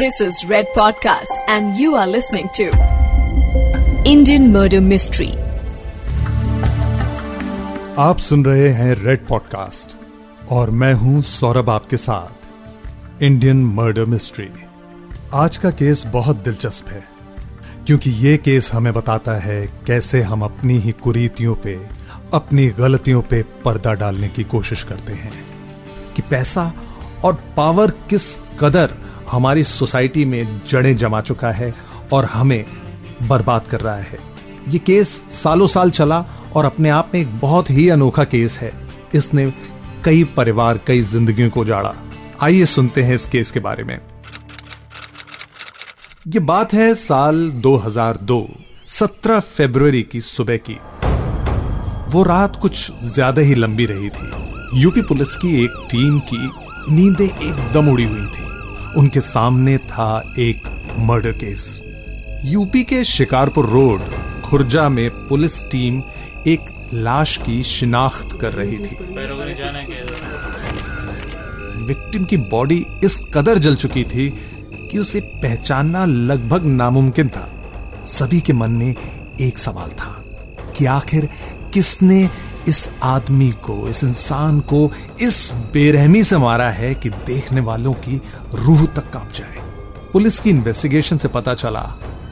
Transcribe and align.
This 0.00 0.14
is 0.20 0.34
Red 0.50 0.64
Podcast, 0.78 1.32
and 1.48 1.78
you 1.78 1.90
are 1.94 2.08
listening 2.08 2.48
to 2.54 2.64
Indian 4.12 4.46
Murder 4.52 4.80
Mystery. 4.92 5.36
आप 7.98 8.16
सुन 8.18 8.44
रहे 8.44 8.68
हैं 8.68 8.94
red 8.94 9.26
podcast 9.26 9.96
और 10.50 10.70
मैं 10.70 10.94
हूँ 10.94 11.22
सौरभ 11.22 11.70
आपके 11.70 11.96
साथ। 11.96 12.48
इंडियन 13.22 13.64
मर्डर 13.64 14.04
मिस्ट्री 14.04 14.48
आज 15.32 15.56
का 15.56 15.70
केस 15.70 16.06
बहुत 16.06 16.36
दिलचस्प 16.36 16.88
है 16.88 17.04
क्योंकि 17.86 18.10
ये 18.10 18.36
केस 18.36 18.72
हमें 18.72 18.92
बताता 18.92 19.32
है 19.32 19.66
कैसे 19.86 20.22
हम 20.22 20.42
अपनी 20.42 20.78
ही 20.78 20.92
कुरीतियों 20.92 21.54
पे 21.54 21.86
अपनी 22.34 22.66
गलतियों 22.66 23.22
पे 23.22 23.42
पर्दा 23.42 23.94
डालने 23.94 24.28
की 24.28 24.44
कोशिश 24.44 24.82
करते 24.82 25.12
हैं। 25.12 25.46
कि 26.16 26.22
पैसा 26.22 26.72
और 27.24 27.34
पावर 27.56 27.90
किस 27.90 28.36
कदर 28.36 29.03
हमारी 29.30 29.64
सोसाइटी 29.64 30.24
में 30.24 30.60
जड़ें 30.66 30.96
जमा 30.96 31.20
चुका 31.20 31.50
है 31.50 31.74
और 32.12 32.24
हमें 32.24 32.64
बर्बाद 33.28 33.66
कर 33.66 33.80
रहा 33.80 33.96
है। 33.96 34.18
ये 34.68 34.78
केस 34.78 35.08
सालों 35.32 35.66
साल 35.66 35.90
चला 35.90 36.24
और 36.56 36.64
अपने 36.64 36.88
आप 36.88 37.10
में 37.14 37.20
एक 37.20 37.38
बहुत 37.40 37.70
ही 37.70 37.88
अनोखा 37.88 38.24
केस 38.24 38.58
है। 38.58 38.72
इसने 39.14 39.52
कई 40.04 40.24
परिवार, 40.36 40.80
कई 40.86 41.00
जिंदगियों 41.02 41.50
को 41.50 41.64
जाड़ा। 41.64 41.94
आइए 42.42 42.64
सुनते 42.66 43.02
हैं 43.02 43.14
इस 43.14 43.26
केस 43.26 43.52
के 43.52 43.60
बारे 43.60 43.84
में। 43.84 43.98
ये 46.26 46.40
बात 46.40 46.72
है 46.74 46.94
साल 46.94 47.48
2002 47.62 48.46
17 48.90 49.40
फरवरी 49.40 50.02
की 50.02 50.20
सुबह 50.20 50.56
की। 50.56 50.78
वो 52.10 52.22
रात 52.22 52.56
कुछ 52.56 52.90
ज़्यादा 53.04 53.42
ही 53.42 53.54
लंबी 53.54 53.86
रही 53.86 54.08
थी। 54.08 54.80
यूपी 54.80 55.02
पुलिस 55.02 55.36
की 55.36 55.64
एक 55.64 55.70
टीम 55.90 56.18
की 56.32 56.50
नींदें 56.90 57.26
एकदम 57.26 57.88
उड़ी 57.88 58.04
हुई 58.04 58.26
थी। 58.26 58.44
उनके 58.96 59.20
सामने 59.20 59.78
था 59.78 60.34
एक 60.38 60.68
मर्डर 60.98 61.32
केस। 61.32 61.80
यूपी 62.44 62.82
के 62.82 63.04
शिकारपुर 63.04 63.66
रोड, 63.66 64.00
खुर्जा 64.42 64.88
में 64.88 65.10
पुलिस 65.28 65.62
टीम 65.64 66.02
एक 66.46 66.60
लाश 66.94 67.36
की 67.36 67.62
शिनाख्त 67.62 68.38
कर 68.40 68.52
रही 68.52 68.78
थी। 68.78 68.96
विक्टिम 71.84 72.24
की 72.24 72.36
बॉडी 72.36 72.84
इस 73.04 73.16
कदर 73.34 73.58
जल 73.58 73.76
चुकी 73.76 74.04
थी 74.04 74.28
कि 74.90 74.98
उसे 74.98 75.20
पहचानना 75.20 76.04
लगभग 76.04 76.66
नामुमकिन 76.66 77.28
था। 77.28 77.48
सभी 78.04 78.40
के 78.40 78.52
मन 78.52 78.70
में 78.70 78.94
एक 79.40 79.58
सवाल 79.58 79.90
था, 79.90 80.24
कि 80.76 80.86
आखिर 80.86 81.28
किसने 81.74 82.28
इस 82.68 82.90
आदमी 83.02 83.50
को, 83.50 83.88
इस 83.88 84.04
इंसान 84.04 84.60
को 84.60 84.90
इस 85.20 85.52
बेरहमी 85.54 86.24
से 86.24 86.38
मारा 86.38 86.70
है 86.70 86.94
कि 86.94 87.10
देखने 87.10 87.60
वालों 87.60 87.92
की 87.92 88.22
रूह 88.54 88.86
तक 88.86 89.10
काँप 89.10 89.32
जाए। 89.34 89.62
पुलिस 90.12 90.40
की 90.40 90.50
इन्वेस्टिगेशन 90.50 91.16
से 91.16 91.28
पता 91.28 91.54
चला 91.54 91.82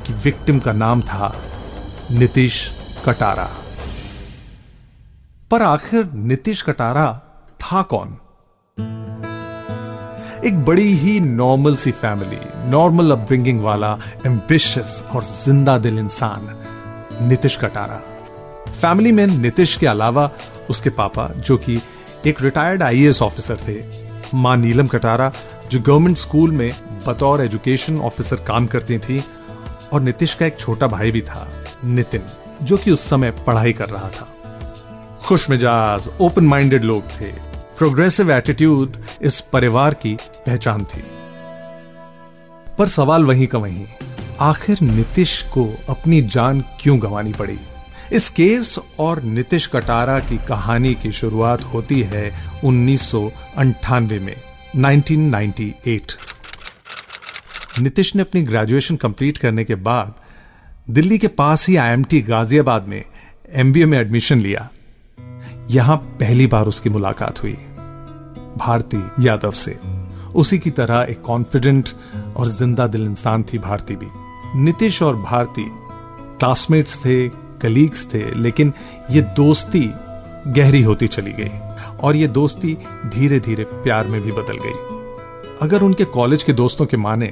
कि 0.06 0.12
विक्टिम 0.12 0.58
का 0.58 0.72
नाम 0.72 1.03
था 1.03 1.36
नीतीश 2.10 2.70
कटारा। 3.06 3.48
पर 5.50 5.62
आखिर 5.62 6.10
नीतीश 6.14 6.62
कटारा 6.62 7.12
था 7.60 7.83
कौन? 7.83 8.16
एक 10.47 10.64
बड़ी 10.64 10.92
ही 10.92 11.20
नॉर्मल 11.20 11.77
सी 11.77 11.91
फैमिली 11.91 12.70
नॉर्मल 12.70 13.10
अपब्रिंगिंग 13.10 13.60
वाला 13.60 13.98
एम्बिशियस 14.27 15.05
और 15.14 15.25
ज़िंदा 15.25 15.78
दिल 15.78 15.98
इंसान, 15.98 16.56
नीतीश 17.28 17.56
कटारा। 17.56 18.00
फैमिली 18.81 19.12
में 19.12 19.27
नीतीश 19.27 19.77
के 19.77 19.87
अलावा 19.87 20.31
उसके 20.70 20.91
पापा, 20.91 21.28
जो 21.28 21.56
कि 21.56 21.83
एक 22.27 22.42
रिटायर्ड 22.42 22.83
आईएएस 22.83 23.23
ऑफिसर 23.23 23.56
थे, 23.69 23.84
माँ 24.34 24.56
नीलम 24.56 24.87
कटारा, 24.87 25.33
जो 25.70 25.81
गवर्नमेंट 25.81 26.17
स्कूल 26.17 26.51
में 26.51 26.77
बतौर 27.06 27.45
एजुकेशन 27.45 28.00
ऑफिसर 28.00 28.37
काम 28.37 28.67
करती 28.67 28.98
थी, 28.98 29.25
और 29.93 30.00
नीतीश 30.00 30.34
का 30.34 30.47
एक 30.47 30.59
छोटा 30.59 30.87
भाई 30.87 31.11
भी 31.11 31.20
था, 31.20 31.53
नितिन, 31.84 32.23
जो 32.62 32.77
कि 32.77 32.91
उस 32.91 33.11
समय 33.11 33.31
पढ़ाई 33.31 33.73
कर 33.73 33.88
रहा 33.88 34.09
था। 34.09 34.28
खुश 35.25 35.50
मिजाज 35.50 36.11
ओपन 36.21 36.44
माइंडेड 36.44 36.82
लोग 36.82 37.03
थे। 37.21 37.32
प्रोग्रेसिव 37.78 38.32
एटीट्यूड 38.32 38.97
इस 39.22 39.41
परिवार 39.41 39.94
की 39.94 40.15
पहचान 40.47 40.84
थी। 40.84 41.05
पर 42.78 42.88
सवाल 42.88 43.25
वहीं 43.25 43.47
का 43.47 43.59
वहीं, 43.59 43.87
आखिर 44.41 44.78
नीतीश 44.82 45.43
को 45.43 45.75
अपनी 45.88 46.22
जान 46.22 46.61
क्यों 46.61 47.03
गंवानी 47.03 47.32
पड़ी? 47.32 47.59
इस 48.12 48.28
केस 48.28 48.78
और 49.00 49.23
नीतीश 49.23 49.67
कटारा 49.67 50.19
की 50.19 50.37
कहानी 50.39 50.95
की 50.95 51.12
शुरुआत 51.12 51.62
होती 51.65 52.00
है 52.00 52.33
उन्नीस 52.65 53.15
में 53.15 54.34
1998 54.77 56.17
नीतीश 57.81 58.17
ने 58.17 58.23
अपनी 58.23 58.43
ग्रेजुएशन 58.43 58.97
कंप्लीट 58.97 59.39
करने 59.39 59.65
के 59.65 59.75
बाद 59.75 60.15
दिल्ली 60.91 61.19
के 61.19 61.28
पास 61.28 61.69
ही 61.69 61.77
आईएमटी 61.77 62.21
गाजियाबाद 62.21 62.89
में 62.89 63.03
एमबीए 63.53 63.87
में 63.87 63.99
एडमिशन 63.99 64.41
लिया। 64.41 64.69
यहाँ 65.71 65.97
पहली 65.97 66.47
बार 66.47 66.67
उसकी 66.67 66.91
मुलाकात 66.91 67.43
हुई, 67.43 67.56
भारती 68.56 69.27
यादव 69.27 69.53
से। 69.53 69.79
उसी 70.34 70.59
की 70.59 70.71
तरह 70.71 71.06
एक 71.11 71.23
कॉन्फिडेंट 71.23 71.89
और 72.37 72.49
ज़िंदा 72.49 72.87
दिल 72.87 73.03
इंसान 73.03 73.43
थी 73.43 73.59
भारती 73.59 73.97
भी। 73.97 74.06
नीतीश 74.65 75.03
और 75.03 75.17
भारती 75.17 75.65
क्लासमेट्स 76.39 76.99
थे 76.99 77.41
कलीग्स 77.62 78.06
थे, 78.15 78.25
लेकिन 78.34 78.73
ये 79.11 79.21
दोस्ती 79.37 79.91
गहरी 80.49 80.83
होती 80.83 81.06
चली 81.09 81.33
गई 81.33 81.49
और 81.99 82.17
ये 82.17 82.27
दोस्ती 82.31 82.77
धीरे 83.06 83.39
धीरे 83.41 83.65
प्यार 83.65 84.06
में 84.06 84.21
भी 84.23 84.33
बदल 84.33 84.59
गई। 84.59 85.00
अगर 85.62 85.83
उनके 85.83 86.05
कॉलेज 86.11 86.43
के 86.43 86.53
दोस्तों 86.53 86.87
के 86.87 86.97
माने 86.97 87.27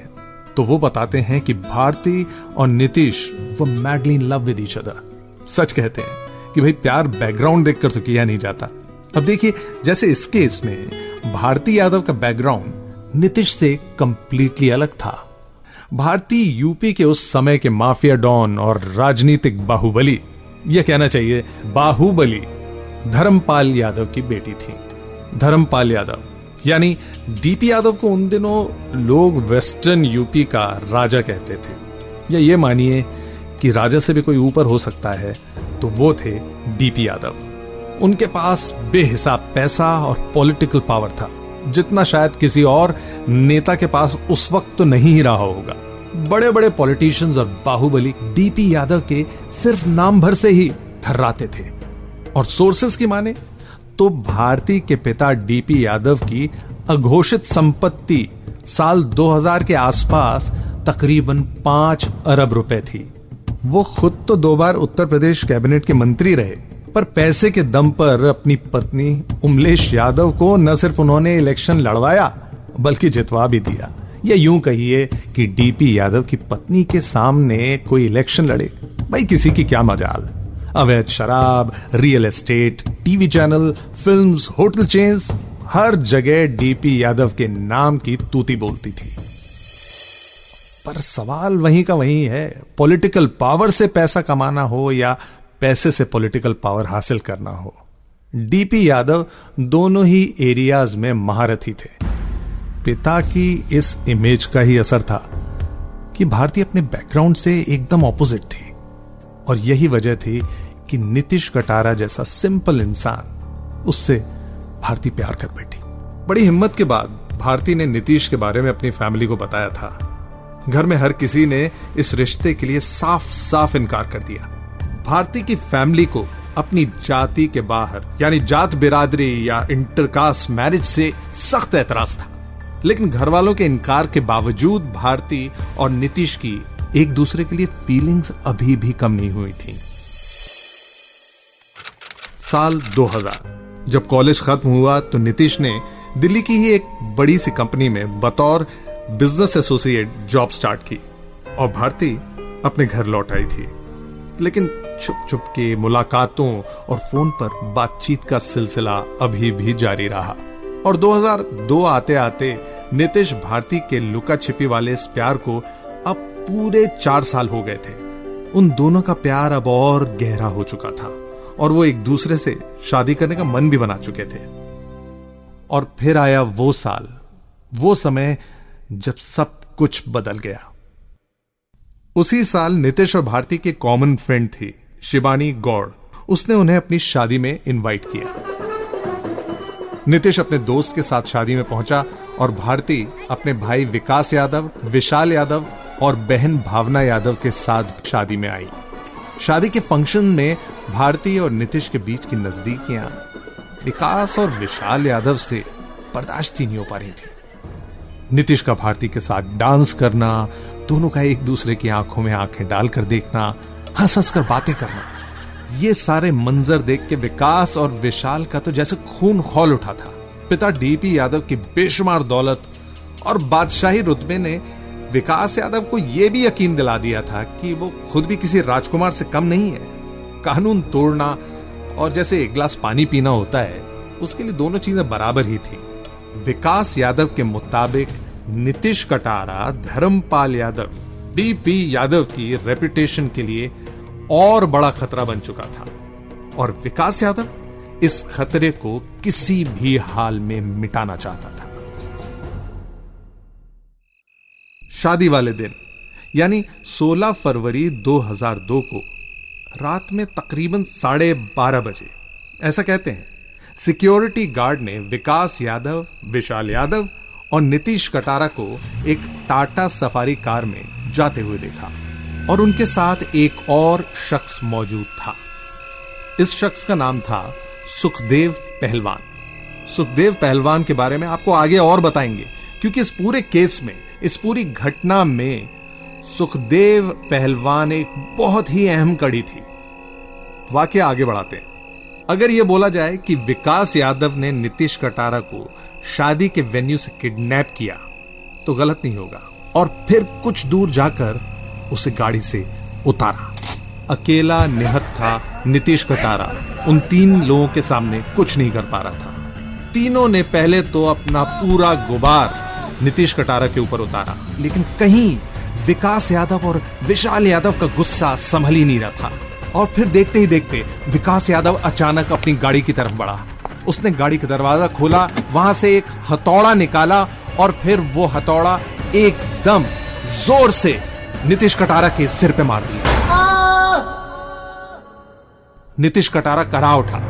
तो 0.57 0.63
वो 0.65 0.79
बताते 0.79 1.19
हैं 1.19 1.41
कि 1.41 1.55
भारती 1.55 2.27
और 2.57 2.69
नीतीश, 2.69 3.31
वो 3.59 3.67
madly 3.67 4.15
in 4.15 4.23
love 4.23 4.45
with 4.45 4.61
each 4.61 4.77
other 4.79 5.47
सच 5.49 5.73
कहते 5.73 6.03
हैं 6.03 6.53
कि 6.55 6.61
भाई 6.61 6.73
प्यार 6.75 7.07
बैकग्राउंड 7.09 7.65
देखकर 7.65 7.91
तो 7.91 8.01
किया 8.01 8.25
नहीं 8.25 8.39
जाता। 8.39 8.69
अब 9.17 9.25
देखिए, 9.25 9.53
जैसे 9.85 10.07
इस 10.07 10.27
केस 10.27 10.61
में 10.65 11.33
भारती 11.33 11.79
यादव 11.79 12.01
का 12.01 12.13
बैकग्राउंड 12.15 13.15
नीतीश 13.15 13.55
से 13.55 13.79
कंप्लीटली 13.99 14.71
अलग 14.71 14.89
था। 14.95 15.30
भारती 15.95 16.43
यूपी 16.43 16.93
के 16.93 17.05
उस 17.05 17.21
समय 17.33 17.59
के 17.59 17.71
माफिया 17.71 18.15
डॉन 18.15 18.59
और 18.59 18.81
राजनीतिक 18.97 19.67
बाहुबली, 19.67 20.21
यह 20.67 20.83
कहना 20.83 21.09
चाहिए, 21.09 21.45
बाहुबली 21.67 22.41
धर्मपाल 23.07 23.75
यादव 23.77 24.07
की 24.07 24.23
बेटी 24.23 24.53
थी। 24.53 24.75
धर्मपाल 25.39 25.93
यादव, 25.93 26.19
यानी 26.67 26.97
डीपी 27.43 27.71
यादव 27.71 27.93
को 27.93 28.09
उन 28.09 28.29
दिनों 28.29 29.03
लोग 29.03 29.37
वेस्टर्न 29.47 30.05
यूपी 30.05 30.45
का 30.45 30.65
राजा 30.91 31.21
कहते 31.21 31.55
थे। 31.55 31.75
या 32.31 32.39
ये 32.39 32.57
मानिए 32.57 33.05
कि 33.61 33.71
राजा 33.71 33.99
से 33.99 34.15
भी 34.15 34.23
कोई 34.23 34.37
ऊपर 34.37 34.67
हो 34.67 34.79
सकता 34.79 35.13
है 35.13 35.37
तो 35.81 35.89
वो 35.89 36.13
थे 36.15 36.39
डीपी 36.69 37.09
यादव। 37.09 37.35
उनके 38.03 38.27
पास 38.29 38.73
बेहिसाब 38.93 39.51
पैसा 39.55 39.93
और 39.99 40.31
पॉलिटिकल 40.35 40.81
पावर 40.81 41.11
था। 41.11 41.31
जितना 41.69 42.05
शायद 42.05 42.37
किसी 42.37 42.63
और 42.63 42.97
नेता 43.29 43.75
के 43.75 43.87
पास 43.87 44.17
उस 44.31 44.53
वक्त 44.53 44.77
तो 44.79 44.85
नहीं 44.85 45.15
ही 45.15 45.23
रहा 45.23 45.35
होगा। 45.35 45.77
बड़े 46.29 46.51
बड़े 46.51 46.71
पॉलिटिशियंस 46.71 47.37
और 47.37 47.63
बाहुबली 47.67 48.15
डीपी 48.35 48.75
यादव 48.75 49.01
के 49.01 49.25
सिर्फ़ 49.53 49.89
नाम 49.89 50.21
भर 50.21 50.35
से 50.35 50.51
ही 50.51 50.71
थर्राते 51.09 51.47
थे। 51.47 51.69
और 52.37 52.45
सोर्सेस 52.45 52.97
की 52.97 53.07
माने 53.07 53.35
तो 53.99 54.09
भारती 54.09 54.81
के 54.81 54.97
पिता 54.97 55.33
डीपी 55.33 55.85
यादव 55.87 56.17
की 56.17 56.51
अघोषित 56.89 57.45
संपत्ति 57.45 58.29
साल 58.67 59.03
2000 59.03 59.65
के 59.65 59.75
आसपास 59.75 60.51
तकरीबन 60.87 61.41
पाँच 61.41 62.09
अरब 62.27 62.53
रुपए 62.53 62.81
थी। 62.81 63.13
वो 63.67 63.83
खुद 63.83 64.25
तो 64.29 64.37
दो 64.37 64.57
बार 64.57 64.75
उत्तर 64.75 65.07
प्रदेश 65.07 65.45
कैबिनेट 65.45 65.85
के 65.85 65.95
मंत्री 65.95 66.35
रहे। 66.35 66.57
पर 66.95 67.05
पैसे 67.05 67.51
के 67.51 67.63
दम 67.63 67.91
पर 67.91 68.25
अपनी 68.25 68.57
पत्नी 68.57 69.23
उमलेश 69.45 69.95
यादव 69.95 70.33
को 70.33 70.57
न 70.57 70.75
सिर्फ़ 70.75 71.01
उन्होंने 71.01 71.37
इलेक्शन 71.37 71.79
लड़वाया, 71.79 72.39
बल्कि 72.81 73.11
जितवा 73.11 73.47
भी 73.47 73.61
दिया। 73.61 73.95
या 74.25 74.37
यूँ 74.37 74.61
कहिए 74.61 75.07
कि 75.07 75.47
डीपी 75.47 75.99
यादव 75.99 76.23
की 76.23 76.37
पत्नी 76.37 76.85
के 76.85 77.01
सामने 77.01 77.77
कोई 77.77 78.07
इलेक्शन 78.07 78.45
लड़े। 78.45 78.73
भाई 79.11 79.25
किसी 79.25 79.51
की 79.51 79.65
क्या 79.65 79.83
मजाल? 79.83 80.31
अवैध 80.77 81.07
शराब, 81.07 81.73
real 81.95 82.27
estate, 82.27 82.83
TV 83.05 83.29
channel, 83.29 83.75
films, 84.05 84.49
hotel 84.59 84.85
chains 84.85 85.33
हर 85.67 85.95
जगह 85.95 86.47
डीपी 86.47 87.03
यादव 87.03 87.29
के 87.29 87.49
नाम 87.49 87.99
की 87.99 88.17
तूती 88.17 88.57
बोलती 88.57 88.91
थी। 88.91 89.17
पर 90.87 91.01
सवाल 91.01 91.57
वहीं 91.57 91.85
का 91.85 91.95
वहीं 91.95 92.25
है, 92.25 92.63
पॉलिटिकल 92.79 93.27
पावर 93.27 93.71
से 93.71 93.87
पैसा 93.87 94.21
कमाना 94.21 94.63
हो 94.63 94.93
या 94.93 95.19
पैसे 95.61 95.93
से 95.93 96.05
पॉलिटिकल 96.05 96.53
पावर 96.53 96.87
हासिल 96.87 97.19
करना 97.19 97.51
हो। 97.51 97.75
डीपी 98.35 98.91
यादव 98.91 99.27
दोनों 99.61 100.07
ही 100.07 100.35
एरियाज़ 100.41 100.97
में 100.97 101.13
महारथी 101.13 101.73
थे। 101.73 102.07
पिता 102.85 103.21
की 103.21 103.67
इस 103.73 103.99
इमेज 104.09 104.47
का 104.47 104.61
ही 104.61 104.79
असर 104.79 105.03
था 105.03 105.31
कि 106.17 106.25
भारती 106.25 106.61
अपने 106.61 106.83
बैकग्राउंड 106.83 107.37
से 107.37 107.65
एकदम 107.69 108.05
ऑपोजिट 108.05 108.43
थी। 108.43 108.71
और 109.49 109.57
यही 109.59 109.89
वजह 109.89 110.17
थी 110.17 110.43
कि 110.91 110.99
नीतीश 110.99 111.49
कटारा 111.49 111.95
जैसा 111.95 112.23
सिंपल 112.23 112.81
इंसान 112.81 113.37
उससे 113.87 114.15
भारती 114.83 115.11
प्यार 115.11 115.35
कर 115.35 115.49
बैठी। 115.49 115.81
बड़ी 116.27 116.45
हिम्मत 116.45 116.75
के 116.77 116.85
बाद 116.85 117.39
भारती 117.41 117.75
ने 117.75 117.87
नीतीश 117.87 118.29
के 118.29 118.37
बारे 118.37 118.63
में 118.63 118.71
अपनी 118.71 118.91
फैमिली 118.91 119.27
को 119.27 119.37
बताया 119.37 119.69
था। 119.69 120.07
घर 120.69 120.87
में 120.87 120.97
हर 120.97 121.13
किसी 121.13 121.47
ने 121.47 121.71
इस 121.97 122.15
रिश्ते 122.15 122.55
के 122.55 122.67
लिए 122.67 122.81
साफ़ 122.81 123.31
साफ़ 123.31 123.77
इनकार 123.77 124.07
कर 124.07 124.19
दिया। 124.19 124.57
भारती 125.11 125.43
की 125.43 125.55
फैमिली 125.55 126.05
को 126.05 126.27
अपनी 126.59 126.85
जाति 126.85 127.47
के 127.47 127.61
बाहर, 127.61 128.19
यानी 128.23 128.39
जात 128.41 128.75
बिरादरी 128.75 129.49
या 129.49 129.67
इंटरकास्ट 129.71 130.51
मैरिज 130.51 130.85
से 130.85 131.13
सख्त 131.35 131.75
एतराज़ 131.75 132.17
था। 132.17 132.83
लेकिन 132.85 133.11
घर 133.11 133.29
वालों 133.29 133.55
के 133.55 133.65
इनकार 133.65 134.07
के 134.07 134.21
बावजूद 134.21 134.83
भारती 134.83 135.51
और 135.79 135.91
नीतीश 135.91 136.37
की 136.37 136.65
एक 136.97 137.09
दूसरे 137.09 137.45
के 137.45 137.57
लिए 137.57 137.67
फीलिंग्स 137.67 138.33
अभी 138.47 138.77
भी 138.77 138.93
कम 138.93 139.13
नहीं 139.13 139.31
हुई 139.31 139.53
थी। 139.53 139.81
साल 142.39 142.81
2000 142.81 143.85
जब 143.89 144.07
कॉलेज 144.07 144.41
खत्म 144.41 144.69
हुआ 144.69 145.01
तो 145.01 145.19
नीतीश 145.19 145.61
ने 145.61 145.81
दिल्ली 146.19 146.43
की 146.43 146.53
ही 146.53 146.71
एक 146.71 147.15
बड़ी 147.19 147.39
सी 147.39 147.51
कंपनी 147.51 147.89
में 147.89 148.21
बतौर 148.21 148.67
बिज़नेस 149.11 149.57
एसोसिएट 149.57 150.09
जॉब 150.29 150.51
स्टार्ट 150.51 150.81
की 150.83 151.01
और 151.59 151.69
भारती 151.69 152.17
अपने 152.65 152.87
घर 152.87 153.07
लौट 153.07 153.33
आई 153.33 153.45
थी। 153.45 153.69
लेकिन 154.41 154.71
छुप 155.01 155.17
छुप 155.29 155.41
के 155.41 155.77
मुलाकातों 155.77 156.63
और 156.63 156.99
फ़ोन 156.99 157.31
पर 157.31 157.61
बातचीत 157.73 158.25
का 158.25 158.39
सिलसिला 158.39 158.97
अभी 158.99 159.51
भी 159.51 159.73
जारी 159.73 160.09
रहा। 160.09 160.37
और 160.87 160.97
2002 160.97 161.85
आते 161.85 162.15
आते 162.15 162.61
नीतीश 162.93 163.33
भारती 163.33 163.79
के 163.79 164.01
लुका 164.01 164.37
छिपी 164.37 164.67
वाले 164.67 164.93
इस 164.93 165.07
प्यार 165.07 165.37
को 165.37 165.59
अब 166.07 166.17
पूरे 166.49 166.87
चार 167.03 167.25
साल 167.25 167.49
हो 167.49 167.63
गए 167.63 167.77
थे। 167.77 167.95
उन 168.51 168.71
दोनों 168.71 169.03
का 169.03 169.15
प्यार 169.15 169.53
अब 169.53 169.67
और 169.67 170.17
गहरा 170.21 170.47
हो 170.47 170.63
चुका 170.63 170.91
था 170.91 171.31
और 171.61 171.73
वो 171.73 171.85
एक 171.85 172.05
दूसरे 172.05 172.37
से 172.37 172.59
शादी 172.85 173.15
करने 173.15 173.37
का 173.37 173.45
मन 173.45 173.71
भी 173.71 173.79
बना 173.79 173.97
चुके 173.97 174.25
थे। 174.25 174.61
और 175.71 175.97
फिर 176.01 176.17
आया 176.17 176.43
वो 176.43 176.73
साल, 176.73 177.09
वो 177.75 177.95
समय 177.95 178.39
जब 178.93 179.17
सब 179.17 179.75
कुछ 179.75 180.05
बदल 180.09 180.39
गया। 180.39 180.73
उसी 182.17 182.45
साल 182.45 182.73
नितिश 182.73 183.17
और 183.17 183.23
भारती 183.23 183.59
के 183.59 183.73
कॉमन 183.73 184.17
फ्रेंड 184.17 184.49
थी। 184.49 184.80
शिवानी 185.03 185.53
गौड़। 185.53 185.87
उसने 186.29 186.55
उन्हें 186.55 186.77
अपनी 186.77 186.99
शादी 186.99 187.39
में 187.39 187.61
इनवाइट 187.67 188.05
किया। 188.05 188.35
नितिश 190.09 190.41
अपने 190.41 190.59
दोस्त 190.59 190.97
के 190.97 191.03
साथ 191.03 191.23
शादी 191.23 191.55
में 191.55 191.65
पहुँचा 191.65 192.05
और 192.39 192.53
भारती 192.53 193.09
अपने 193.31 193.53
भाई 193.53 193.85
विकास 193.85 194.35
यादव, 194.35 194.71
विशाल 194.85 195.33
यादव 195.33 195.67
और 196.03 196.17
बहन 196.17 196.59
भावना 196.59 197.03
यादव 197.03 197.35
के 197.35 197.51
साथ 197.51 198.07
शादी 198.07 198.37
में 198.37 198.49
आई। 198.49 198.69
शादी 199.41 199.69
के 199.69 199.81
फ़ंक्शन 199.81 200.25
में 200.25 200.57
भारती 200.91 201.39
और 201.39 201.51
नीतीश 201.51 201.89
के 201.89 201.99
बीच 201.99 202.27
की 202.27 202.37
नजदीकियाँ 202.37 203.27
विकास 203.85 204.39
और 204.39 204.51
विशाल 204.51 205.07
यादव 205.07 205.37
से 205.37 205.65
बर्दाश्त 206.15 206.61
ही 206.61 206.67
नहीं 206.67 206.79
हो 206.79 206.85
पा 206.91 206.97
रही 206.97 207.11
थी। 207.11 207.31
नीतीश 208.33 208.63
का 208.63 208.75
भारती 208.75 209.09
के 209.09 209.21
साथ 209.21 209.43
डांस 209.43 209.93
करना, 209.93 210.49
दोनों 210.89 211.09
का 211.09 211.21
एक 211.21 211.39
दूसरे 211.39 211.75
की 211.75 211.89
आँखों 211.89 212.23
में 212.23 212.33
आँखें 212.33 212.69
डालकर 212.69 213.05
देखना 213.05 213.55
हंस 213.99 214.17
हंस 214.17 214.31
कर 214.31 214.43
बातें 214.43 214.75
करना। 214.75 215.79
ये 215.79 215.93
सारे 215.95 216.31
मंजर 216.33 216.79
देख 216.83 217.07
के 217.09 217.17
विकास 217.17 217.77
और 217.77 217.91
विशाल 218.03 218.45
का 218.45 218.59
तो 218.59 218.73
जैसे 218.73 218.97
खून 218.99 219.41
खोल 219.43 219.73
उठा 219.73 219.93
था। 219.95 220.13
पिता 220.51 220.71
डीपी 220.71 221.17
यादव 221.19 221.41
की 221.41 221.57
बेशुमार 221.57 222.23
दौलत 222.23 222.63
और 223.27 223.39
बादशाही 223.45 224.01
रुतबे 224.01 224.39
ने 224.39 224.57
विकास 225.13 225.59
यादव 225.59 225.81
को 225.81 225.99
यह 225.99 226.31
भी 226.31 226.47
यकीन 226.47 226.77
दिला 226.77 226.97
दिया 226.99 227.23
था 227.23 227.43
कि 227.43 227.73
वो 227.75 227.93
खुद 228.13 228.27
भी 228.27 228.37
किसी 228.37 228.61
राजकुमार 228.61 229.11
से 229.11 229.25
कम 229.25 229.45
नहीं 229.45 229.71
है। 229.73 229.89
कानून 230.45 230.81
तोड़ना 230.93 231.37
और 231.99 232.13
जैसे 232.13 232.43
एक 232.43 232.53
गिलास 232.53 232.75
पानी 232.75 233.05
पीना 233.05 233.31
होता 233.31 233.61
है, 233.61 233.81
उसके 234.23 234.43
लिए 234.43 234.53
दोनों 234.53 234.79
चीज़ें 234.79 235.09
बराबर 235.09 235.47
ही 235.47 235.59
थी। 235.59 235.79
विकास 236.47 236.97
यादव 236.99 237.31
के 237.37 237.43
मुताबिक 237.45 238.09
नीतीश 238.49 239.05
कटारा, 239.05 239.71
धर्मपाल 239.71 240.57
यादव। 240.57 240.91
डीपी 241.41 241.95
यादव 241.95 242.25
की 242.25 242.57
रेपुटेशन 242.57 243.29
के 243.29 243.43
लिए 243.43 243.71
और 244.31 244.67
बड़ा 244.67 244.91
खतरा 244.91 245.25
बन 245.25 245.41
चुका 245.41 245.63
था। 245.63 245.87
और 246.57 246.81
विकास 246.85 247.23
यादव 247.23 247.49
इस 248.03 248.23
खतरे 248.23 248.71
को 248.71 248.99
किसी 249.25 249.65
भी 249.65 249.97
हाल 249.97 250.41
में 250.41 250.61
मिटाना 250.61 251.17
चाहता 251.17 251.49
था। 251.51 251.71
शादी 254.91 255.29
वाले 255.29 255.53
दिन, 255.53 255.75
यानी 256.37 256.65
16 256.85 257.33
फरवरी 257.33 257.91
2002 257.91 258.81
को 258.81 259.03
रात 259.83 260.07
में 260.13 260.27
तकरीबन 260.27 260.83
साढ़े 260.83 261.35
बारह 261.35 261.81
बजे, 261.81 262.11
ऐसा 262.63 262.83
कहते 262.83 263.11
हैं। 263.11 263.27
सिक्योरिटी 263.77 264.47
गार्ड 264.47 264.81
ने 264.81 264.99
विकास 264.99 265.63
यादव, 265.63 266.07
विशाल 266.25 266.71
यादव 266.71 267.09
और 267.53 267.61
नीतीश 267.61 268.09
कटारा 268.09 268.47
को 268.47 268.81
एक 269.07 269.21
टाटा 269.49 269.89
सफारी 269.89 270.35
कार 270.35 270.65
में 270.65 271.13
जाते 271.13 271.41
हुए 271.41 271.59
देखा 271.59 271.93
और 272.51 272.61
उनके 272.61 272.87
साथ 272.87 273.17
एक 273.35 273.57
और 273.69 274.05
शख्स 274.31 274.61
मौजूद 274.65 275.05
था। 275.05 275.35
इस 276.41 276.55
शख्स 276.55 276.85
का 276.85 276.95
नाम 276.95 277.21
था 277.21 277.55
सुखदेव 278.03 278.53
पहलवान। 278.53 279.19
सुखदेव 279.89 280.35
पहलवान 280.35 280.83
के 280.83 280.93
बारे 280.93 281.19
में 281.19 281.29
आपको 281.29 281.53
आगे 281.53 281.79
और 281.79 282.01
बताएँगे, 282.01 282.47
क्योंकि 282.81 283.01
इस 283.01 283.11
पूरे 283.11 283.43
केस 283.43 283.81
में, 283.83 283.97
इस 284.23 284.37
पूरी 284.37 284.65
घटना 284.65 285.25
में 285.25 285.69
सुखदेव 286.23 287.09
पहलवान 287.09 287.93
एक 287.93 288.35
बहुत 288.39 288.71
ही 288.71 288.89
अहम 288.89 289.15
कड़ी 289.15 289.43
थी। 289.43 289.63
वाक्य 290.73 291.01
आगे 291.01 291.25
बढ़ाते 291.25 291.57
हैं। 291.57 291.71
अगर 292.31 292.51
यह 292.51 292.65
बोला 292.65 292.89
जाए 292.89 293.17
कि 293.17 293.35
विकास 293.35 293.97
यादव 293.97 294.37
ने 294.37 294.53
नीतीश 294.53 294.97
कटारा 294.97 295.41
को 295.41 295.73
शादी 296.05 296.49
के 296.49 296.63
वेन्यू 296.63 296.99
से 296.99 297.13
किडनैप 297.21 297.71
किया 297.77 297.95
तो 298.67 298.75
गलत 298.75 299.03
नहीं 299.05 299.17
होगा। 299.17 299.41
और 299.75 300.07
फिर 300.09 300.25
कुछ 300.45 300.67
दूर 300.67 300.91
जाकर 300.91 301.41
उसे 301.93 302.11
गाड़ी 302.11 302.41
से 302.41 302.67
उतारा। 303.07 303.55
अकेला 304.11 304.67
निहत 304.67 305.03
था 305.03 305.63
नीतीश 305.67 306.05
कटारा। 306.05 306.53
उन 306.89 306.99
तीन 307.01 307.43
लोगों 307.43 307.69
के 307.69 307.83
सामने 307.83 308.21
कुछ 308.37 308.57
नहीं 308.59 308.71
कर 308.71 308.83
पा 308.83 309.01
रहा 309.03 309.13
था। 309.13 309.37
तीनों 309.95 310.29
ने 310.29 310.43
पहले 310.43 310.83
तो 310.83 311.05
अपना 311.07 311.43
पूरा 311.43 311.95
गुबार 311.95 312.99
नीतीश 313.03 313.35
कटारा 313.35 313.67
के 313.67 313.81
ऊपर 313.81 314.01
उतारा। 314.01 314.37
लेकिन 314.61 314.83
कहीं 314.99 315.39
विकास 315.87 316.33
यादव 316.33 316.67
और 316.67 316.83
विशाल 317.03 317.47
यादव 317.47 317.73
का 317.73 317.87
गुस्सा 317.87 318.37
संभल 318.37 318.75
ही 318.75 318.85
नहीं 318.85 319.01
रहा 319.01 319.11
था। 319.11 319.33
और 319.75 319.87
फिर 319.87 320.09
देखते 320.09 320.39
ही 320.39 320.47
देखते 320.47 320.85
विकास 321.09 321.51
यादव 321.51 321.75
अचानक 321.75 322.33
अपनी 322.33 322.53
गाड़ी 322.53 322.83
की 322.83 322.93
तरफ़ 322.93 323.13
बढ़ा। 323.13 323.47
उसने 323.89 324.11
गाड़ी 324.13 324.39
का 324.39 324.49
दरवाज़ा 324.49 324.87
खोला, 324.89 325.29
वहाँ 325.53 325.75
से 325.75 325.97
एक 325.97 326.05
हथौड़ा 326.31 326.75
निकाला 326.75 327.23
और 327.61 327.73
फिर 327.83 328.01
वो 328.15 328.27
हथौड़ा 328.27 328.79
एकदम 329.17 329.85
ज़ोर 330.37 330.71
से 330.73 330.99
नीतीश 331.47 331.75
कटारा 331.75 332.09
के 332.09 332.27
सिर 332.29 332.53
पे 332.53 332.63
मार 332.63 332.83
दिया। 332.83 333.19
नीतीश 335.99 336.29
कटारा 336.29 336.65
करा 336.67 336.95
उठा। 336.97 337.21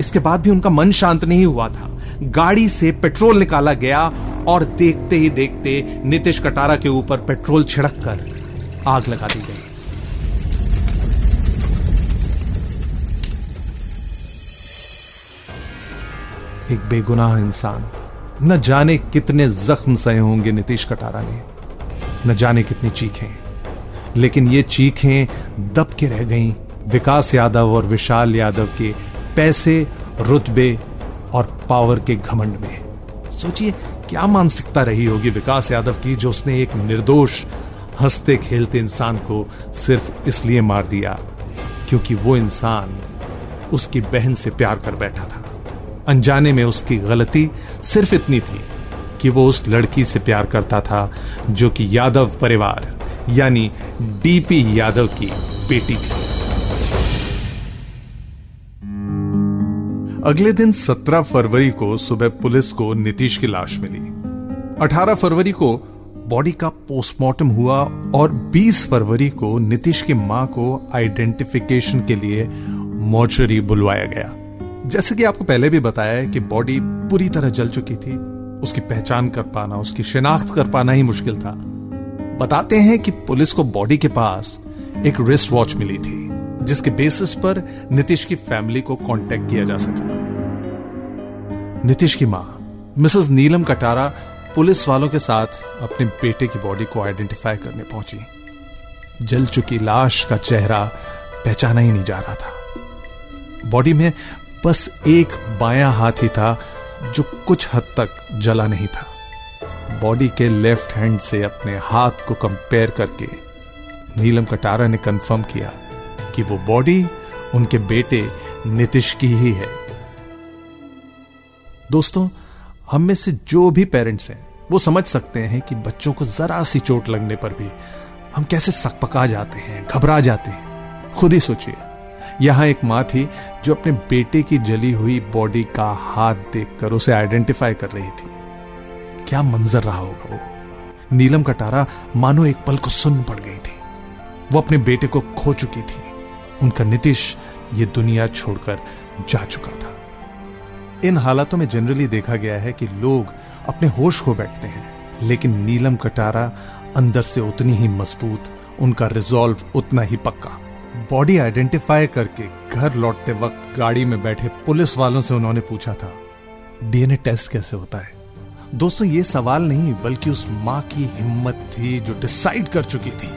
इसके 0.00 0.18
बाद 0.18 0.40
भी 0.40 0.50
उनका 0.50 0.70
मन 0.70 0.90
शांत 0.92 1.24
नहीं 1.24 1.44
हुआ 1.46 1.68
था। 1.68 1.90
गाड़ी 2.32 2.68
से 2.68 2.90
पेट्रोल 3.02 3.38
निकाला 3.38 3.72
गया 3.74 4.00
और 4.48 4.64
देखते 4.78 5.16
ही 5.16 5.30
देखते 5.30 6.00
नीतीश 6.04 6.38
कटारा 6.40 6.76
के 6.76 6.88
ऊपर 6.90 7.20
पेट्रोल 7.26 7.64
छिड़क 7.64 7.94
कर 8.04 8.24
आग 8.88 9.08
लगा 9.08 9.26
दी 9.26 9.40
गई। 9.40 9.65
एक 16.72 16.80
बेगुनाह 16.80 17.38
इंसान। 17.38 17.88
न 18.42 18.60
जाने 18.60 18.96
कितने 18.96 19.48
जख्म 19.48 19.96
सहे 19.96 20.18
होंगे 20.18 20.52
नीतीश 20.52 20.84
कटारा 20.84 21.22
ने। 21.22 21.42
न 22.26 22.36
जाने 22.36 22.62
कितनी 22.62 22.90
चीखें। 22.90 23.38
लेकिन 24.16 24.48
ये 24.48 24.62
चीखें 24.62 25.26
दब 25.72 25.90
के 25.98 26.06
रह 26.06 26.24
गईं 26.24 26.52
विकास 26.88 27.34
यादव 27.34 27.68
और 27.68 27.84
विशाल 27.84 28.36
यादव 28.36 28.66
के 28.66 28.92
पैसे, 29.36 29.86
रुतबे 30.20 30.78
और 31.34 31.66
पावर 31.68 32.00
के 32.00 32.16
घमंड 32.16 32.56
में। 32.56 32.84
सोचिए, 33.32 33.70
क्या 34.08 34.26
मानसिकता 34.26 34.82
रही 34.82 35.04
होगी 35.04 35.30
विकास 35.30 35.72
यादव 35.72 35.92
की 35.92 36.16
जो 36.16 36.30
उसने 36.30 36.62
एक 36.62 36.74
निर्दोष, 36.74 37.44
हँसते 38.00 38.36
खेलते 38.36 38.78
इंसान 38.78 39.16
को 39.16 39.50
सिर्फ़ 39.74 40.28
इसलिए 40.28 40.60
मार 40.60 40.86
दिया 40.86 41.18
क्योंकि 41.88 42.14
वो 42.14 42.36
इंसान 42.36 42.98
उसकी 43.72 44.00
बहन 44.00 44.34
से 44.34 44.50
प्यार 44.50 44.76
कर 44.76 44.94
बैठा 44.94 45.24
था। 45.24 45.42
अनजाने 46.08 46.52
में 46.52 46.64
उसकी 46.64 46.96
गलती 46.96 47.50
सिर्फ़ 47.82 48.14
इतनी 48.14 48.40
थी 48.40 48.60
कि 49.20 49.28
वो 49.28 49.46
उस 49.46 49.68
लड़की 49.68 50.04
से 50.04 50.18
प्यार 50.18 50.46
करता 50.46 50.80
था 50.80 51.10
जो 51.50 51.70
कि 51.70 51.88
यादव 51.98 52.32
परिवार, 52.40 52.98
यानी 53.30 53.70
डीपी 54.02 54.80
यादव 54.80 55.06
की 55.06 55.26
बेटी 55.68 55.94
थी। 55.94 56.26
अगले 60.24 60.52
दिन 60.52 60.72
17 60.72 61.22
फरवरी 61.22 61.70
को 61.70 61.96
सुबह 61.96 62.28
पुलिस 62.28 62.72
को 62.72 62.94
नीतीश 62.94 63.36
की 63.36 63.46
लाश 63.46 63.78
मिली। 63.78 63.98
18 64.82 65.14
फरवरी 65.14 65.52
को 65.52 65.76
बॉडी 66.28 66.52
का 66.52 66.68
पोस्टमार्टम 66.68 67.48
हुआ 67.48 67.78
और 68.14 68.32
20 68.52 68.88
फरवरी 68.90 69.28
को 69.30 69.58
नीतीश 69.58 70.02
की 70.02 70.14
माँ 70.14 70.46
को 70.46 70.90
आइडेंटिफिकेशन 70.94 72.00
के 72.00 72.14
लिए 72.14 72.48
मोर्चरी 72.94 73.60
बुलवाया 73.60 74.04
गया। 74.04 74.45
जैसे 74.86 75.14
कि 75.14 75.24
आपको 75.24 75.44
पहले 75.44 75.70
भी 75.70 75.80
बताया 75.80 76.12
है 76.12 76.26
कि 76.26 76.40
बॉडी 76.40 76.80
पूरी 76.82 77.28
तरह 77.28 77.48
जल 77.48 77.68
चुकी 77.68 77.94
थी। 77.94 78.16
उसकी 78.62 78.80
पहचान 78.80 79.28
कर 79.28 79.42
पाना, 79.42 79.76
उसकी 79.76 80.02
शिनाख्त 80.02 80.54
कर 80.54 80.68
पाना 80.68 80.92
ही 80.92 81.02
मुश्किल 81.02 81.36
था। 81.36 81.52
बताते 82.40 82.76
हैं 82.76 82.98
कि 82.98 83.10
पुलिस 83.10 83.52
को 83.52 83.64
बॉडी 83.64 83.98
के 83.98 84.08
पास 84.08 84.60
एक 85.06 85.14
रिस्ट 85.20 85.52
वॉच 85.52 85.74
मिली 85.74 85.98
थी, 85.98 86.28
जिसके 86.64 86.90
बेसिस 86.90 87.34
पर 87.34 87.62
नीतीश 87.92 88.24
की 88.24 88.34
फैमिली 88.34 88.80
को 88.80 88.96
कांटेक्ट 88.96 89.50
किया 89.50 89.64
जा 89.64 89.76
सका। 89.76 90.14
नीतीश 91.84 92.14
की 92.14 92.26
माँ, 92.26 92.58
मिसेस 92.98 93.28
नीलम 93.28 93.62
कटारा, 93.62 94.12
पुलिस 94.54 94.88
वालों 94.88 95.08
के 95.08 95.18
साथ 95.18 95.46
अपने 95.80 96.06
बेटे 96.06 96.46
की 96.46 96.58
बॉडी 96.58 96.84
को 96.84 97.00
आइडेंटिफाई 97.00 97.56
करने 97.56 97.82
पहुँची। 97.82 98.18
जल 99.22 99.46
चुकी 99.46 99.78
लाश 99.78 100.24
का 100.24 100.36
चेहरा 100.36 100.84
पहचाना 101.44 101.80
ही 101.80 101.92
नहीं 101.92 102.04
जा 102.04 102.18
रहा 102.18 102.34
था। 102.34 102.52
बॉडी 103.68 103.92
में 103.92 104.12
बस 104.64 105.02
एक 105.06 105.28
बायां 105.60 105.92
हाथ 105.92 106.12
ही 106.12 106.28
था, 106.28 106.60
जो 107.14 107.22
कुछ 107.22 107.74
हद 107.74 107.82
तक 107.82 108.28
जला 108.32 108.66
नहीं 108.66 108.86
था। 108.86 109.06
बॉडी 110.00 110.28
के 110.28 110.48
लेफ़्ट 110.48 110.92
हैंड 110.92 111.18
से 111.18 111.42
अपने 111.42 111.80
हाथ 111.82 112.10
को 112.10 112.34
कंपेयर 112.34 112.90
करके 112.90 113.28
नीलम 114.22 114.44
कटारा 114.44 114.86
ने 114.86 114.96
कंफर्म 114.96 115.42
किया 115.42 115.72
कि 116.34 116.42
वो 116.42 116.58
बॉडी 116.58 117.06
उनके 117.54 117.78
बेटे 117.78 118.30
नितिश 118.66 119.14
की 119.14 119.26
ही 119.26 119.52
है। 119.52 119.68
दोस्तों, 121.90 122.28
हम 122.90 123.02
में 123.02 123.14
से 123.14 123.32
जो 123.32 123.70
भी 123.70 123.84
पेरेंट्स 123.84 124.30
हैं, 124.30 124.48
वो 124.70 124.78
समझ 124.78 125.04
सकते 125.04 125.40
हैं 125.40 125.60
कि 125.60 125.74
बच्चों 125.74 126.12
को 126.12 126.24
जरा 126.24 126.62
सी 126.62 126.78
चोट 126.78 127.08
लगने 127.08 127.36
पर 127.36 127.48
भी 127.48 127.70
हम 128.36 128.44
कैसे 128.44 128.72
सकपका 128.72 129.26
जाते 129.26 129.58
हैं, 129.58 129.86
घबरा 129.86 130.20
जाते 130.20 130.50
हैं। 130.50 130.66
खुद 131.14 131.32
ही 131.32 131.40
सोचिए। 131.40 131.74
यहाँ 132.42 132.66
एक 132.66 132.84
माँ 132.84 133.04
थी 133.04 133.28
जो 133.64 133.74
अपने 133.74 133.92
बेटे 133.92 134.42
की 134.42 134.58
जली 134.58 134.92
हुई 134.92 135.20
बॉडी 135.32 135.64
का 135.64 135.90
हाथ 136.02 136.34
देखकर 136.52 136.92
उसे 136.92 137.12
आइडेंटिफाई 137.12 137.74
कर 137.74 137.90
रही 137.90 138.10
थी। 138.10 138.34
क्या 139.28 139.42
मंजर 139.42 139.82
रहा 139.82 139.98
होगा 139.98 140.34
वो? 140.34 140.38
नीलम 141.12 141.42
कटारा 141.42 141.86
मानो 142.16 142.44
एक 142.46 142.56
पल 142.56 142.76
को 142.76 142.90
सुन 142.90 143.22
पड़ 143.22 143.36
गई 143.36 143.58
थी। 143.58 143.74
वो 144.52 144.60
अपने 144.60 144.78
बेटे 144.78 145.06
को 145.06 145.20
खो 145.20 145.52
चुकी 145.54 145.82
थी। 145.82 146.02
उनका 146.62 146.84
नीतीश 146.84 147.36
ये 147.74 147.86
दुनिया 147.86 148.26
छोड़कर 148.26 148.78
जा 149.28 149.44
चुका 149.44 149.70
था। 149.70 149.92
इन 151.04 151.16
हालातों 151.16 151.58
में 151.58 151.68
जनरली 151.68 152.06
देखा 152.06 152.36
गया 152.36 152.58
है 152.60 152.72
कि 152.72 152.86
लोग 152.86 153.34
अपने 153.68 153.88
होश 153.88 154.20
खो 154.20 154.34
बैठते 154.34 154.66
हैं, 154.66 154.84
लेकिन 155.22 155.56
नीलम 155.56 155.96
कटारा 155.96 156.50
अंदर 156.96 157.22
से 157.22 157.40
उतनी 157.40 157.72
ही 157.72 157.88
मज़बूत, 157.88 158.52
उनका 158.80 159.06
रिजॉल्व 159.06 159.56
उतना 159.74 160.02
ही 160.02 160.16
पक्का। 160.16 160.58
बॉडी 160.96 161.38
आइडेंटिफाई 161.38 162.06
करके 162.06 162.44
घर 162.70 162.94
लौटते 162.94 163.32
वक्त 163.32 163.78
गाड़ी 163.78 164.04
में 164.04 164.22
बैठे 164.22 164.48
पुलिस 164.66 164.96
वालों 164.98 165.20
से 165.22 165.34
उन्होंने 165.34 165.60
पूछा 165.60 165.94
था, 165.94 166.12
डीएनए 166.84 167.16
टेस्ट 167.16 167.50
कैसे 167.52 167.76
होता 167.76 167.98
है? 167.98 168.12
दोस्तों, 168.74 169.06
ये 169.08 169.22
सवाल 169.22 169.62
नहीं, 169.62 169.92
बल्कि 169.94 170.30
उस 170.30 170.46
माँ 170.48 170.80
की 170.82 171.04
हिम्मत 171.14 171.70
थी 171.72 172.00
जो 172.00 172.14
डिसाइड 172.20 172.68
कर 172.68 172.84
चुकी 172.84 173.10
थी 173.10 173.30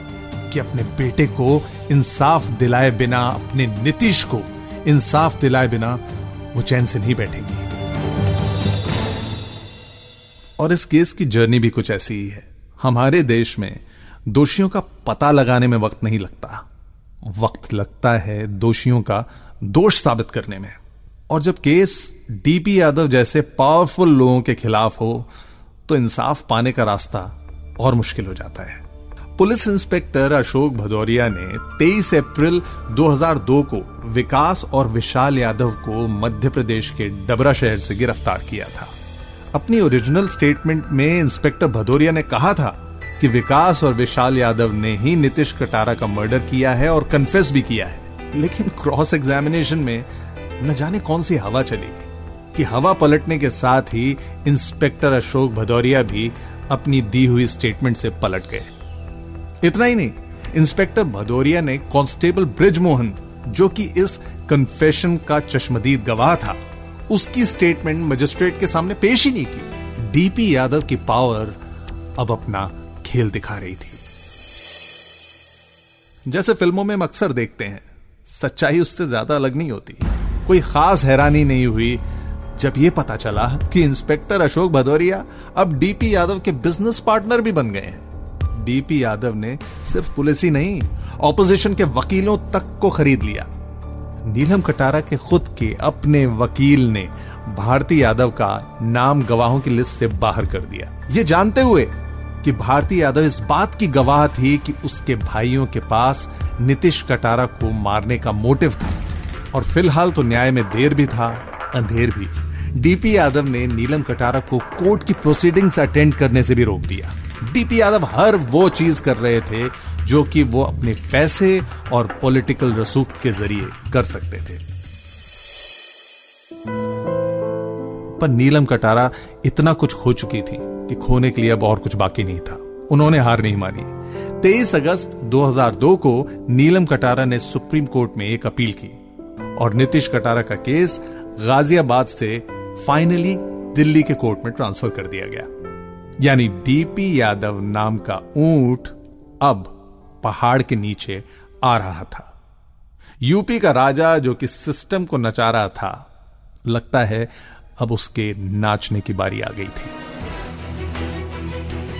कि 0.50 0.58
अपने 0.58 0.82
बेटे 0.82 1.26
को 1.26 1.62
इंसाफ 1.90 2.46
दिलाए 2.46 2.90
बिना, 2.90 3.20
अपने 3.20 3.66
नीतीश 3.66 4.24
को 4.24 4.40
इंसाफ 4.86 5.40
दिलाए 5.40 5.68
बिना 5.68 5.94
वो 6.56 6.62
चैन 6.62 6.84
से 6.84 6.98
नहीं 6.98 7.14
बैठेंगी। 7.14 7.68
और 10.60 10.72
इस 10.72 10.84
केस 10.84 11.12
की 11.12 11.24
जर्नी 11.24 11.58
भी 11.58 11.68
कुछ 11.68 11.90
ऐसी 11.90 12.14
ही 12.14 12.28
है। 12.28 12.48
हमारे 12.82 13.22
देश 13.22 13.58
में 13.58 13.80
दोषियों 14.28 14.68
का 14.68 14.80
पता 14.80 15.30
लगाने 15.30 15.66
में 15.66 15.78
वक्त 15.78 16.04
नहीं 16.04 16.18
लगता। 16.18 16.66
वक्त 17.38 17.72
लगता 17.72 18.12
है 18.18 18.46
दोषियों 18.46 19.02
का 19.02 19.24
दोष 19.64 20.02
साबित 20.02 20.30
करने 20.30 20.58
में। 20.58 20.72
और 21.30 21.42
जब 21.42 21.58
केस 21.58 22.26
डीपी 22.30 22.80
यादव 22.80 23.08
जैसे 23.08 23.40
पावरफुल 23.40 24.08
लोगों 24.08 24.40
के 24.40 24.54
खिलाफ 24.54 25.00
हो 25.00 25.28
तो 25.88 25.96
इंसाफ 25.96 26.44
पाने 26.48 26.72
का 26.72 26.84
रास्ता 26.84 27.20
और 27.80 27.94
मुश्किल 27.94 28.26
हो 28.26 28.34
जाता 28.34 28.62
है। 28.62 28.90
पुलिस 29.38 29.68
इंस्पेक्टर 29.68 30.32
अशोक 30.32 30.72
भदौरिया 30.72 31.28
ने 31.28 31.76
23 31.78 32.14
अप्रैल 32.14 32.62
2002 32.90 33.62
को 33.62 34.08
विकास 34.08 34.64
और 34.64 34.88
विशाल 34.88 35.38
यादव 35.38 35.70
को 35.70 36.06
मध्य 36.06 36.48
प्रदेश 36.48 36.90
के 36.90 37.08
डबरा 37.26 37.52
शहर 37.52 37.78
से 37.78 37.94
गिरफ़्तार 37.94 38.42
किया 38.50 38.66
था। 38.66 38.88
अपनी 39.54 39.80
ओरिजिनल 39.80 40.28
स्टेटमेंट 40.28 40.86
में 40.86 41.20
इंस्पेक्टर 41.20 41.66
भदौरिया 41.66 42.12
ने 42.12 42.22
कहा 42.22 42.54
था 42.54 42.89
कि 43.20 43.28
विकास 43.28 43.84
और 43.84 43.94
विशाल 43.94 44.38
यादव 44.38 44.72
ने 44.72 44.96
ही 44.96 45.16
नीतीश 45.16 45.52
कटारा 45.52 45.94
का 45.94 46.06
मर्डर 46.06 46.38
किया 46.38 46.72
है 46.72 46.92
और 46.92 47.04
कन्फेस 47.04 47.50
भी 47.50 47.62
किया 47.62 47.86
है। 47.86 48.00
लेकिन 48.40 48.68
क्रॉस 48.68 49.14
एग्जामिनेशन 49.14 49.78
में 49.78 50.04
न 50.38 50.74
जाने 50.74 50.98
कौन 50.98 51.22
सी 51.22 51.36
हवा 51.36 51.62
चली। 51.62 52.10
कि 52.56 52.62
हवा 52.62 52.92
पलटने 52.92 53.38
के 53.38 53.50
साथ 53.50 53.82
ही 53.82 54.16
इंस्पेक्टर 54.48 55.12
अशोक 55.12 55.52
भदौरिया 55.52 56.02
भी 56.02 56.32
अपनी 56.70 57.00
दी 57.00 57.26
हुई 57.26 57.46
स्टेटमेंट 57.46 57.96
से 57.96 58.10
पलट 58.10 58.42
गए। 58.42 58.62
इतना 59.64 59.84
ही 59.84 59.94
नहीं 59.94 60.10
इंस्पेक्टर 60.56 61.02
भदौरिया 61.02 61.60
ने 61.60 61.78
कांस्टेबल 61.78 62.44
ब्रिजमोहन, 62.44 63.14
जो 63.48 63.68
कि 63.68 63.84
इस 63.84 64.20
कन्फेशन 64.50 65.16
का 65.16 65.38
चश्मदीद 65.38 66.04
गवाह 66.04 66.36
था, 66.36 66.56
उसकी 67.10 67.44
स्टेटमेंट 67.44 68.12
मजिस्ट्रेट 68.12 68.60
के 68.60 68.66
सामने 68.66 68.94
पेश 68.94 69.24
ही 69.24 69.30
नहीं 69.30 69.46
की। 69.46 69.62
डीपी 70.12 70.56
यादव 70.56 70.82
की 70.82 70.96
पावर 70.96 71.54
अब 72.18 72.30
अपना 72.30 72.70
खेल 73.10 73.30
दिखा 73.30 73.54
रही 73.56 73.74
थी। 73.74 73.98
जैसे 76.26 76.54
फ़िल्मों 76.54 76.84
में 76.84 76.94
हम 76.94 77.02
अक्सर 77.02 77.32
देखते 77.32 77.64
हैं, 77.64 77.80
सच्चाई 78.26 78.80
उससे 78.80 79.06
ज़्यादा 79.06 79.36
अलग 79.36 79.56
नहीं 79.56 79.70
होती। 79.70 79.94
कोई 80.46 80.60
खास 80.62 81.04
हैरानी 81.04 81.44
नहीं 81.44 81.66
हुई 81.66 81.98
जब 82.60 82.72
यह 82.78 82.90
पता 82.90 83.16
चला 83.16 83.46
कि 83.72 83.82
इंस्पेक्टर 83.82 84.40
अशोक 84.40 84.72
भदौरिया 84.72 85.24
अब 85.56 85.72
डीपी 85.78 86.14
यादव 86.14 86.38
के 86.38 86.52
बिज़नेस 86.64 86.98
पार्टनर 87.00 87.40
भी 87.40 87.52
बन 87.52 87.70
गए 87.70 87.80
हैं। 87.80 88.64
डीपी 88.64 89.02
यादव 89.02 89.34
ने 89.34 89.56
सिर्फ़ 89.92 90.12
पुलिस 90.14 90.42
ही 90.44 90.50
नहीं, 90.50 90.80
ऑपोजिशन 91.20 91.74
के 91.74 91.84
वकीलों 91.92 92.36
तक 92.52 92.78
को 92.80 92.90
खरीद 92.90 93.22
लिया। 93.22 93.46
नीलम 94.26 94.60
कटारा 94.60 95.00
के 95.00 95.16
खुद 95.18 95.48
के 95.58 95.72
अपने 95.82 96.24
वकील 96.26 96.86
ने 96.88 97.02
भारती 97.56 98.02
यादव 98.02 98.30
का 98.32 98.78
नाम 98.82 99.22
गवाहों 99.22 99.60
की 99.60 99.70
लिस्ट 99.70 99.98
से 99.98 100.06
बाहर 100.18 100.46
कर 100.46 100.64
दिया। 100.66 100.92
ये 101.10 101.24
जानते 101.24 101.60
हुए 101.60 101.86
कि 102.44 102.52
भारती 102.52 103.02
यादव 103.02 103.20
इस 103.20 103.40
बात 103.40 103.74
की 103.74 103.86
गवाह 103.86 104.26
थी 104.28 104.58
कि 104.58 104.74
उसके 104.84 105.16
भाइयों 105.16 105.66
के 105.66 105.80
पास 105.80 106.38
नीतीश 106.60 107.02
कटारा 107.02 107.46
को 107.46 107.70
मारने 107.70 108.18
का 108.18 108.32
मोटिव 108.32 108.70
था। 108.70 108.94
और 109.54 109.64
फ़िलहाल 109.64 110.12
तो 110.12 110.22
न्याय 110.22 110.50
में 110.50 110.64
देर 110.64 110.94
भी 110.94 111.06
था, 111.06 111.28
अंधेर 111.74 112.10
भी। 112.10 112.50
डीपी 112.80 113.16
यादव 113.16 113.44
ने 113.44 113.66
नीलम 113.66 114.02
कटारा 114.02 114.40
को 114.40 114.58
कोर्ट 114.58 115.04
की 115.04 115.12
प्रोसीडिंग्स 115.12 115.78
अटेंड 115.78 116.14
करने 116.14 116.42
से 116.42 116.54
भी 116.54 116.64
रोक 116.64 116.80
दिया। 116.80 117.14
डीपी 117.52 117.80
यादव 117.80 118.04
हर 118.04 118.36
वो 118.36 118.68
चीज़ 118.68 119.02
कर 119.02 119.16
रहे 119.16 119.40
थे 119.40 119.68
जो 120.04 120.22
कि 120.22 120.42
वो 120.42 120.62
अपने 120.62 120.94
पैसे 120.94 121.62
और 121.92 122.18
पॉलिटिकल 122.22 122.74
रसूख 122.74 123.06
के 123.22 123.32
ज़रिए 123.32 123.90
कर 123.92 124.04
सकते 124.04 124.36
थे। 124.36 124.58
पर 128.20 128.28
नीलम 128.28 128.64
कटारा 128.64 129.10
इतना 129.44 129.72
कुछ 129.72 129.94
खो 129.94 130.12
चुकी 130.12 130.42
थी। 130.42 130.79
कि 130.90 130.96
खोने 130.96 131.30
के 131.30 131.42
लिए 131.42 131.50
अब 131.50 131.62
और 131.62 131.78
कुछ 131.78 131.96
बाकी 131.96 132.24
नहीं 132.24 132.40
था। 132.40 132.54
उन्होंने 132.90 133.18
हार 133.18 133.42
नहीं 133.42 133.56
मानी। 133.56 133.82
23 134.40 134.74
अगस्त 134.74 135.20
2002 135.24 135.96
को 135.96 136.12
नीलम 136.50 136.84
कटारा 136.84 137.24
ने 137.24 137.38
सुप्रीम 137.38 137.86
कोर्ट 137.86 138.10
में 138.16 138.26
एक 138.26 138.46
अपील 138.46 138.74
की 138.78 138.88
और 139.56 139.74
नीतीश 139.74 140.08
कटारा 140.08 140.42
का 140.42 140.54
केस 140.54 141.00
गाजियाबाद 141.46 142.06
से 142.06 142.38
फाइनली 142.86 143.36
दिल्ली 143.74 144.02
के 144.02 144.14
कोर्ट 144.14 144.38
में 144.44 144.54
ट्रांसफ़र 144.54 144.88
कर 144.88 145.06
दिया 145.06 145.26
गया। 145.26 145.44
यानी 146.20 146.48
डीपी 146.48 147.20
यादव 147.20 147.60
नाम 147.60 147.98
का 147.98 148.16
ऊँट 148.36 148.88
अब 149.42 149.76
पहाड़ 150.24 150.62
के 150.62 150.76
नीचे 150.76 151.24
आ 151.64 151.76
रहा 151.78 152.04
था। 152.04 152.26
यूपी 153.22 153.58
का 153.58 153.70
राजा 153.70 154.18
जो 154.18 154.34
कि 154.34 154.46
सिस्टम 154.46 155.04
को 155.04 155.16
नचा 155.16 155.50
रहा 155.50 155.68
था, 155.68 155.92
लगता 156.68 157.00
है 157.04 157.28
अब 157.78 157.92
उसके 157.92 158.34
नाचने 158.38 159.00
की 159.00 159.12
बारी 159.12 159.40
आ 159.40 159.50
गई 159.56 159.68
थी। 159.68 159.99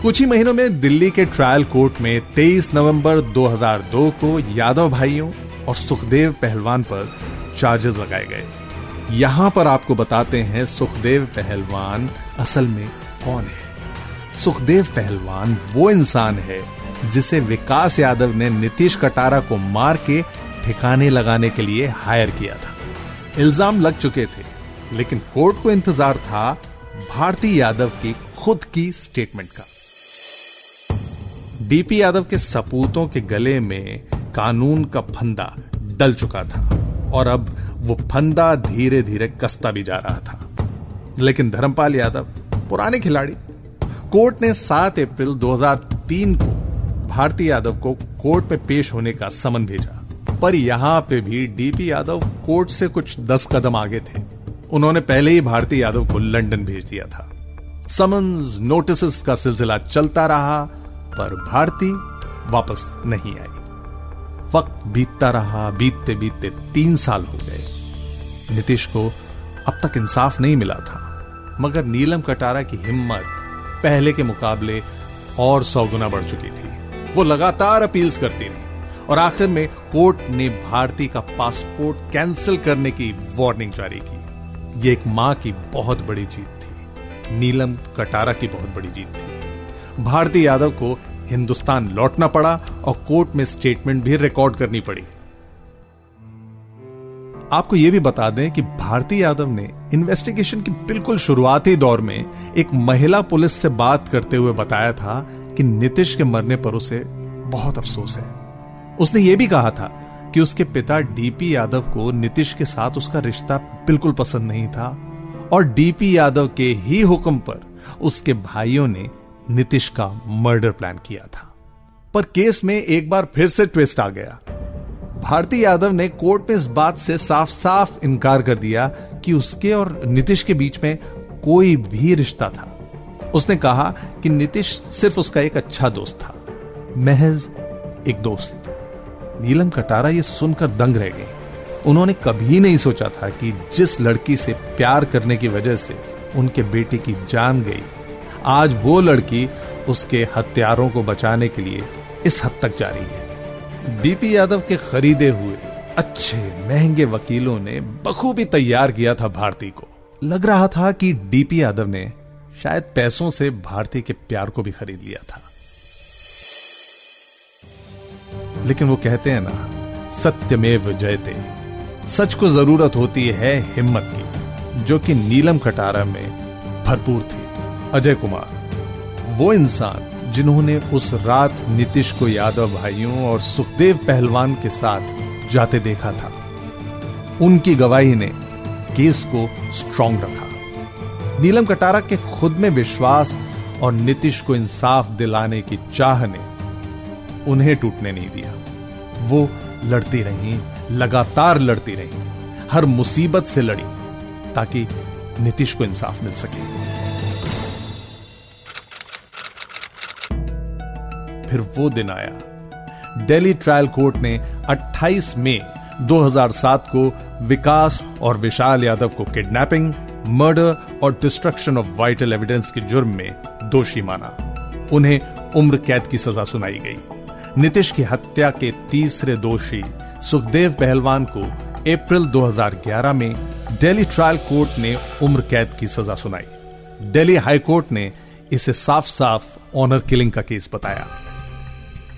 कुछ 0.03 0.21
ही 0.21 0.27
महीनों 0.27 0.53
में 0.55 0.81
दिल्ली 0.81 1.11
के 1.11 1.25
ट्रायल 1.25 1.65
कोर्ट 1.65 2.01
में 2.01 2.21
23 2.35 2.73
नवंबर 2.75 3.21
2002 3.33 4.11
को 4.21 4.29
यादव 4.57 4.89
भाइयों 4.91 5.31
और 5.69 5.75
सुखदेव 5.75 6.33
पहलवान 6.33 6.83
पर 6.83 7.11
चार्जेस 7.57 7.97
लगाए 7.97 8.27
गए। 8.27 8.45
यहाँ 9.11 9.51
पर 9.51 9.67
आपको 9.67 9.95
बताते 9.95 10.41
हैं 10.43 10.65
सुखदेव 10.67 11.25
पहलवान 11.37 12.09
असल 12.39 12.67
में 12.67 12.89
कौन 13.25 13.45
है। 13.45 14.33
सुखदेव 14.35 14.87
पहलवान 14.97 15.57
वो 15.73 15.91
इंसान 15.91 16.39
है 16.39 16.61
जिसे 17.11 17.41
विकास 17.41 17.99
यादव 17.99 18.35
ने 18.35 18.49
नीतीश 18.51 18.97
कटारा 18.97 19.41
को 19.41 19.57
मार 19.73 19.97
के 20.09 20.21
ठिकाने 20.65 21.11
लगाने 21.11 21.51
के 21.51 21.63
लिए 21.63 21.89
हायर 21.97 22.31
किया 22.31 22.55
था। 22.55 22.75
इल्ज़ाम 23.39 23.81
लग 23.81 23.99
चुके 23.99 24.25
थे, 24.27 24.45
लेकिन 24.93 25.19
कोर्ट 25.35 25.63
को 25.63 25.71
इंतज़ार 25.71 26.17
था 26.19 26.53
भारती 27.11 27.61
यादव 27.61 27.89
की 28.03 28.15
खुद 28.39 28.65
की 28.65 28.91
स्टेटमेंट 28.93 29.51
का। 29.51 29.65
डीपी 31.71 32.03
यादव 32.03 32.23
के 32.23 32.39
सपूतों 32.39 33.07
के 33.07 33.21
गले 33.21 33.61
में 33.61 34.03
कानून 34.15 34.85
का 34.85 35.01
फंदा 35.01 35.57
डल 35.77 36.15
चुका 36.15 36.45
था 36.45 36.77
और 37.15 37.27
अब 37.27 37.57
वो 37.77 37.95
फंदा 37.95 38.55
धीरे 38.55 39.03
धीरे 39.03 39.29
कसता 39.29 39.71
भी 39.71 39.83
जा 39.83 39.97
रहा 39.97 40.19
था। 40.19 40.51
लेकिन 41.19 41.51
धर्मपाल 41.51 41.95
यादव, 41.95 42.25
पुराने 42.55 42.99
खिलाड़ी, 42.99 43.35
कोर्ट 43.85 44.37
ने 44.43 44.55
7 44.55 44.99
अप्रैल 44.99 45.29
2003 45.29 46.35
को 46.35 46.47
भारती 47.09 47.51
यादव 47.51 47.77
को 47.77 47.95
कोर्ट 47.95 48.51
में 48.51 48.67
पेश 48.67 48.95
होने 48.95 49.13
का 49.13 49.29
समन 49.29 49.67
भेजा। 49.67 50.09
पर 50.43 50.55
यहाँ 50.55 51.01
पे 51.01 51.21
भी 51.21 51.47
डीपी 51.47 51.91
यादव 51.91 52.21
कोर्ट 52.21 52.71
से 52.71 52.89
कुछ 52.89 53.21
दस 53.21 53.49
कदम 53.53 53.77
आगे 53.77 54.01
थे। 54.01 54.23
उन्होंने 54.71 55.01
पहले 55.01 55.31
ही 55.31 55.41
भारती 55.41 55.83
यादव 55.83 56.13
को 56.13 56.19
लंदन 56.19 56.57
भेज 56.57 56.85
दिया 56.85 57.07
था। 57.07 57.31
समन्स 57.89 58.59
नोटिस 58.61 59.23
का 59.23 59.35
सिलसिला 59.35 59.79
चलता 59.79 60.27
रहा 60.27 60.69
पर 61.11 61.35
भारती 61.45 61.93
वापस 62.53 62.85
नहीं 63.07 63.39
आई। 63.39 63.59
वक्त 64.55 64.87
बीतता 64.87 65.31
रहा 65.31 65.69
बीतते 65.71 66.15
बीतते 66.15 66.51
तीन 66.75 66.97
साल 66.97 67.25
हो 67.25 67.39
गए। 67.39 67.67
नीतीश 68.51 68.87
को 68.87 69.07
अब 69.69 69.81
तक 69.83 69.97
इंसाफ 69.97 70.41
नहीं 70.41 70.57
मिला 70.57 70.75
था, 70.81 70.99
मगर 71.61 71.85
नीलम 71.85 72.21
कटारा 72.21 72.63
की 72.63 72.77
हिम्मत 72.77 73.25
पहले 73.83 74.13
के 74.13 74.23
मुकाबले 74.23 74.81
और 75.39 75.65
सौ 75.65 75.85
गुना 75.85 76.09
बढ़ 76.09 76.23
चुकी 76.23 76.49
थी। 76.49 76.69
वो 77.15 77.25
लगातार 77.25 77.83
अपील्स 77.83 78.19
करती 78.19 78.49
रही 78.49 79.07
और 79.07 79.19
आखिर 79.19 79.49
में 79.49 79.67
कोर्ट 79.93 80.19
ने 80.31 80.49
भारती 80.65 81.07
का 81.07 81.21
पासपोर्ट 81.39 82.13
कैंसिल 82.13 82.57
करने 82.57 82.91
की 82.91 83.13
वार्निंग 83.37 83.73
जारी 83.73 84.01
की। 84.03 84.19
ये 84.81 84.93
एक 84.93 85.07
माँ 85.07 85.35
की 85.35 85.53
बहुत 85.75 86.03
बड़ी 86.03 86.27
जीत 86.27 86.61
थी। 86.63 87.39
नीलम 87.39 87.75
कटारा 87.97 88.33
की 88.33 88.49
बहुत 88.49 88.69
बड़ी 88.69 88.89
जीत 88.89 89.15
थी। 89.17 89.30
भारती 89.99 90.47
यादव 90.47 90.71
को 90.71 90.99
हिंदुस्तान 91.27 91.89
लौटना 91.89 92.27
पड़ा 92.27 92.61
और 92.85 93.05
कोर्ट 93.09 93.37
में 93.37 93.45
स्टेटमेंट 93.45 94.05
भी 94.05 94.17
रिकॉर्ड 94.17 94.57
करनी 94.57 94.81
पड़ी। 94.81 95.03
आपको 97.53 97.77
यह 97.77 97.91
भी 97.91 98.01
बता 98.01 98.31
दें 98.31 98.51
कि 98.51 98.63
भारती 98.63 99.23
यादव 99.23 99.47
ने 99.47 99.69
इन्वेस्टिगेशन 99.95 100.61
की 100.61 100.71
बिल्कुल 100.71 101.19
शुरुआती 101.19 101.77
दौर 101.77 102.01
में 102.01 102.31
एक 102.59 102.75
महिला 102.75 103.21
पुलिस 103.21 103.53
से 103.53 103.69
बात 103.69 104.09
करते 104.09 104.37
हुए 104.37 104.53
बताया 104.53 104.93
था 104.93 105.27
कि 105.57 105.63
नीतीश 105.63 106.15
के 106.15 106.25
मरने 106.25 106.57
पर 106.57 106.75
उसे 106.75 106.99
बहुत 107.51 107.79
अफसोस 107.79 108.19
है। 108.19 108.25
उसने 109.01 109.21
यह 109.21 109.37
भी 109.37 109.47
कहा 109.47 109.71
था 109.71 109.87
कि 110.35 110.41
उसके 110.41 110.65
पिता 110.65 111.01
डीपी 111.01 111.55
यादव 111.55 111.81
को 111.81 112.11
नीतीश 112.11 112.55
के 112.55 112.65
साथ 112.65 112.91
उसका 112.91 113.19
रिश्ता 113.19 113.57
बिल्कुल 113.87 114.13
पसंद 114.13 114.43
नहीं 114.43 114.69
था 114.69 114.99
और 115.53 115.65
डीपी 115.65 116.17
यादव 116.17 116.47
के 116.47 116.63
ही 116.63 117.01
हुक्म 117.01 117.39
पर 117.39 117.61
उसके 118.01 118.33
भाइयों 118.33 118.89
ने 118.89 119.11
नीतीश 119.51 119.89
का 119.89 120.21
मर्डर 120.27 120.71
प्लान 120.71 120.99
किया 121.07 121.27
था। 121.27 121.55
पर 122.15 122.23
केस 122.23 122.65
में 122.65 122.83
एक 122.83 123.11
बार 123.11 123.29
फिर 123.35 123.49
से 123.49 123.67
ट्विस्ट 123.67 124.01
आ 124.01 124.09
गया। 124.09 124.39
भारती 125.25 125.65
यादव 125.65 125.93
ने 125.93 126.09
कोर्ट 126.09 126.43
में 126.51 126.57
इस 126.57 126.67
बात 126.67 126.99
से 126.99 127.19
साफ़ 127.19 127.51
साफ़ 127.51 128.05
इनकार 128.05 128.43
कर 128.43 128.59
दिया 128.59 128.89
कि 129.25 129.33
उसके 129.33 129.73
और 129.73 130.03
नीतीश 130.07 130.43
के 130.43 130.55
बीच 130.55 130.81
में 130.85 130.99
कोई 131.45 131.77
भी 131.77 132.15
रिश्ता 132.15 132.49
था। 132.49 132.77
उसने 133.35 133.57
कहा 133.57 133.95
कि 134.23 134.29
नीतीश 134.29 134.83
सिर्फ़ 134.91 135.21
उसका 135.21 135.41
एक 135.41 135.57
अच्छा 135.57 135.89
दोस्त 135.89 136.19
था। 136.23 136.45
महज 136.97 137.51
एक 138.09 138.17
दोस्त। 138.21 138.77
नीलम 139.41 139.71
कटारा 139.71 140.09
ये 140.09 140.23
सुनकर 140.23 140.67
दंग 140.67 140.97
रह 140.97 141.09
गई 141.09 141.27
उन्होंने 141.87 142.13
कभी 142.13 142.61
नहीं 142.61 142.77
सोचा 142.77 143.09
था 143.09 143.29
कि 143.29 143.53
जिस 143.77 144.01
लड़की 144.01 144.37
से 144.37 144.53
प्यार 144.53 145.05
करने 145.05 145.37
की 145.37 145.49
वजह 145.49 145.77
से 145.77 145.97
उनके 146.37 146.63
बेटे 146.63 146.99
की 146.99 147.13
जान 147.13 147.63
गई 147.63 147.83
आज 148.47 148.77
वो 148.83 149.01
लड़की 149.01 149.51
उसके 149.89 150.29
हत्यारों 150.37 150.89
को 150.89 151.03
बचाने 151.03 151.49
के 151.49 151.63
लिए 151.63 151.85
इस 152.27 152.45
हद 152.45 152.51
तक 152.63 152.79
जा 152.79 152.89
रही 152.89 153.05
है। 153.05 153.31
डीपी 154.03 154.37
यादव 154.37 154.61
के 154.61 154.77
खरीदे 154.77 155.29
हुए 155.29 155.57
अच्छे, 155.99 156.37
महँगे 156.37 157.05
वकीलों 157.05 157.61
ने 157.61 157.81
बखूबी 157.81 158.45
तैयार 158.45 158.93
किया 158.93 159.15
था 159.15 159.29
भारती 159.29 159.71
को। 159.71 160.17
लग 160.25 160.47
रहा 160.47 160.69
था 160.69 160.93
कि 160.93 161.13
डीपी 161.13 161.63
यादव 161.63 161.87
ने 161.87 162.13
शायद 162.63 162.83
पैसों 162.83 163.31
से 163.31 163.51
भारती 163.51 164.01
के 164.01 164.13
प्यार 164.13 164.51
को 164.51 164.63
भी 164.63 164.71
खरीद 164.71 165.01
लिया 165.05 165.25
था। 165.29 165.43
लेकिन 168.65 168.89
वो 168.89 168.97
कहते 168.97 169.31
हैं 169.31 169.41
ना, 169.41 169.71
सत्यमेव 170.09 170.93
जयते। 170.93 171.37
सच 172.09 172.35
को 172.35 172.49
ज़रूरत 172.49 172.97
होती 172.97 173.29
है 173.29 173.61
हिम्मत 173.75 174.13
की, 174.17 174.25
जो 174.83 174.99
कि 174.99 175.15
नीलम 175.15 175.59
कटारा 175.59 176.05
में 176.05 176.31
भरपूर 176.85 177.23
थी। 177.23 177.50
अजय 177.95 178.15
कुमार 178.15 179.35
वो 179.39 179.53
इंसान 179.53 180.31
जिन्होंने 180.33 180.77
उस 180.77 181.15
रात 181.15 181.55
नीतीश 181.69 182.13
को 182.13 182.29
यादव 182.29 182.75
भाइयों 182.75 183.29
और 183.29 183.41
सुखदेव 183.41 183.97
पहलवान 183.97 184.55
के 184.55 184.69
साथ 184.69 185.15
जाते 185.53 185.79
देखा 185.81 186.13
था। 186.13 186.33
उनकी 187.43 187.75
गवाही 187.75 188.15
ने 188.15 188.31
केस 188.97 189.27
को 189.35 189.73
स्ट्रांग 189.73 190.21
रखा। 190.21 191.43
नीलम 191.43 191.65
कटारा 191.65 192.01
के 192.01 192.17
खुद 192.17 192.53
में 192.53 192.71
विश्वास 192.71 193.37
और 193.83 193.93
नीतीश 193.93 194.41
को 194.41 194.57
इंसाफ 194.57 195.09
दिलाने 195.09 195.61
की 195.63 195.79
चाह 195.95 196.27
ने 196.27 196.39
उन्हें 197.51 197.77
टूटने 197.77 198.13
नहीं 198.13 198.31
दिया। 198.31 198.55
वो 199.21 199.49
लड़ती 199.85 200.23
रही, 200.23 200.61
लगातार 200.91 201.59
लड़ती 201.59 201.95
रही, 201.95 202.31
हर 202.73 202.85
मुसीबत 202.85 203.47
से 203.47 203.63
लड़ी 203.63 203.85
ताकि 204.55 204.87
नीतीश 205.41 205.75
को 205.75 205.85
इंसाफ 205.85 206.23
मिल 206.23 206.33
सके। 206.33 207.10
फिर 211.51 211.61
वो 211.61 211.91
दिन 211.91 212.11
आया। 212.11 212.31
दिल्ली 213.27 213.55
ट्रायल 213.55 213.87
कोर्ट 213.87 214.17
ने 214.17 214.41
28 214.69 215.39
मई 215.39 215.61
2007 216.01 216.87
को 216.97 217.13
विकास 217.43 218.05
और 218.21 218.37
विशाल 218.37 218.85
यादव 218.85 219.09
को 219.09 219.25
किडनैपिंग, 219.25 219.95
मर्डर 220.27 220.99
और 221.03 221.13
डिस्ट्रक्शन 221.13 221.79
ऑफ़ 221.79 221.87
वाइटल 221.87 222.33
एविडेंस 222.33 222.71
के 222.71 222.81
जुर्म 222.81 223.09
में 223.09 223.35
दोषी 223.65 224.03
माना। 224.03 224.37
उन्हें 224.93 225.21
उम्र 225.57 225.77
कैद 225.77 226.07
की 226.07 226.19
सजा 226.19 226.45
सुनाई 226.45 226.79
गई। 226.79 226.97
नीतीश 227.59 227.91
की 227.91 228.03
हत्या 228.03 228.51
के 228.51 228.73
तीसरे 228.91 229.37
दोषी 229.37 229.83
सुखदेव 230.23 230.73
पहलवान 230.73 231.25
को 231.25 231.43
अप्रैल 231.93 232.25
2011 232.25 233.13
में 233.13 233.35
दिल्ली 233.81 234.05
ट्रायल 234.05 234.37
कोर्ट 234.37 234.79
ने 234.79 234.99
उम्र 235.23 235.41
कैद 235.41 235.75
की 235.75 235.87
सजा 235.87 236.15
सुनाई। 236.15 236.47
दिल्ली 237.03 237.37
हाई 237.37 237.59
कोर्ट 237.59 237.93
ने 237.93 238.13
इसे 238.53 238.73
साफ़ 238.73 239.07
साफ़ 239.07 239.45
ऑनर 239.77 239.99
किलिंग 239.99 240.33
का 240.33 240.43
केस 240.43 240.71
बताया। 240.75 241.07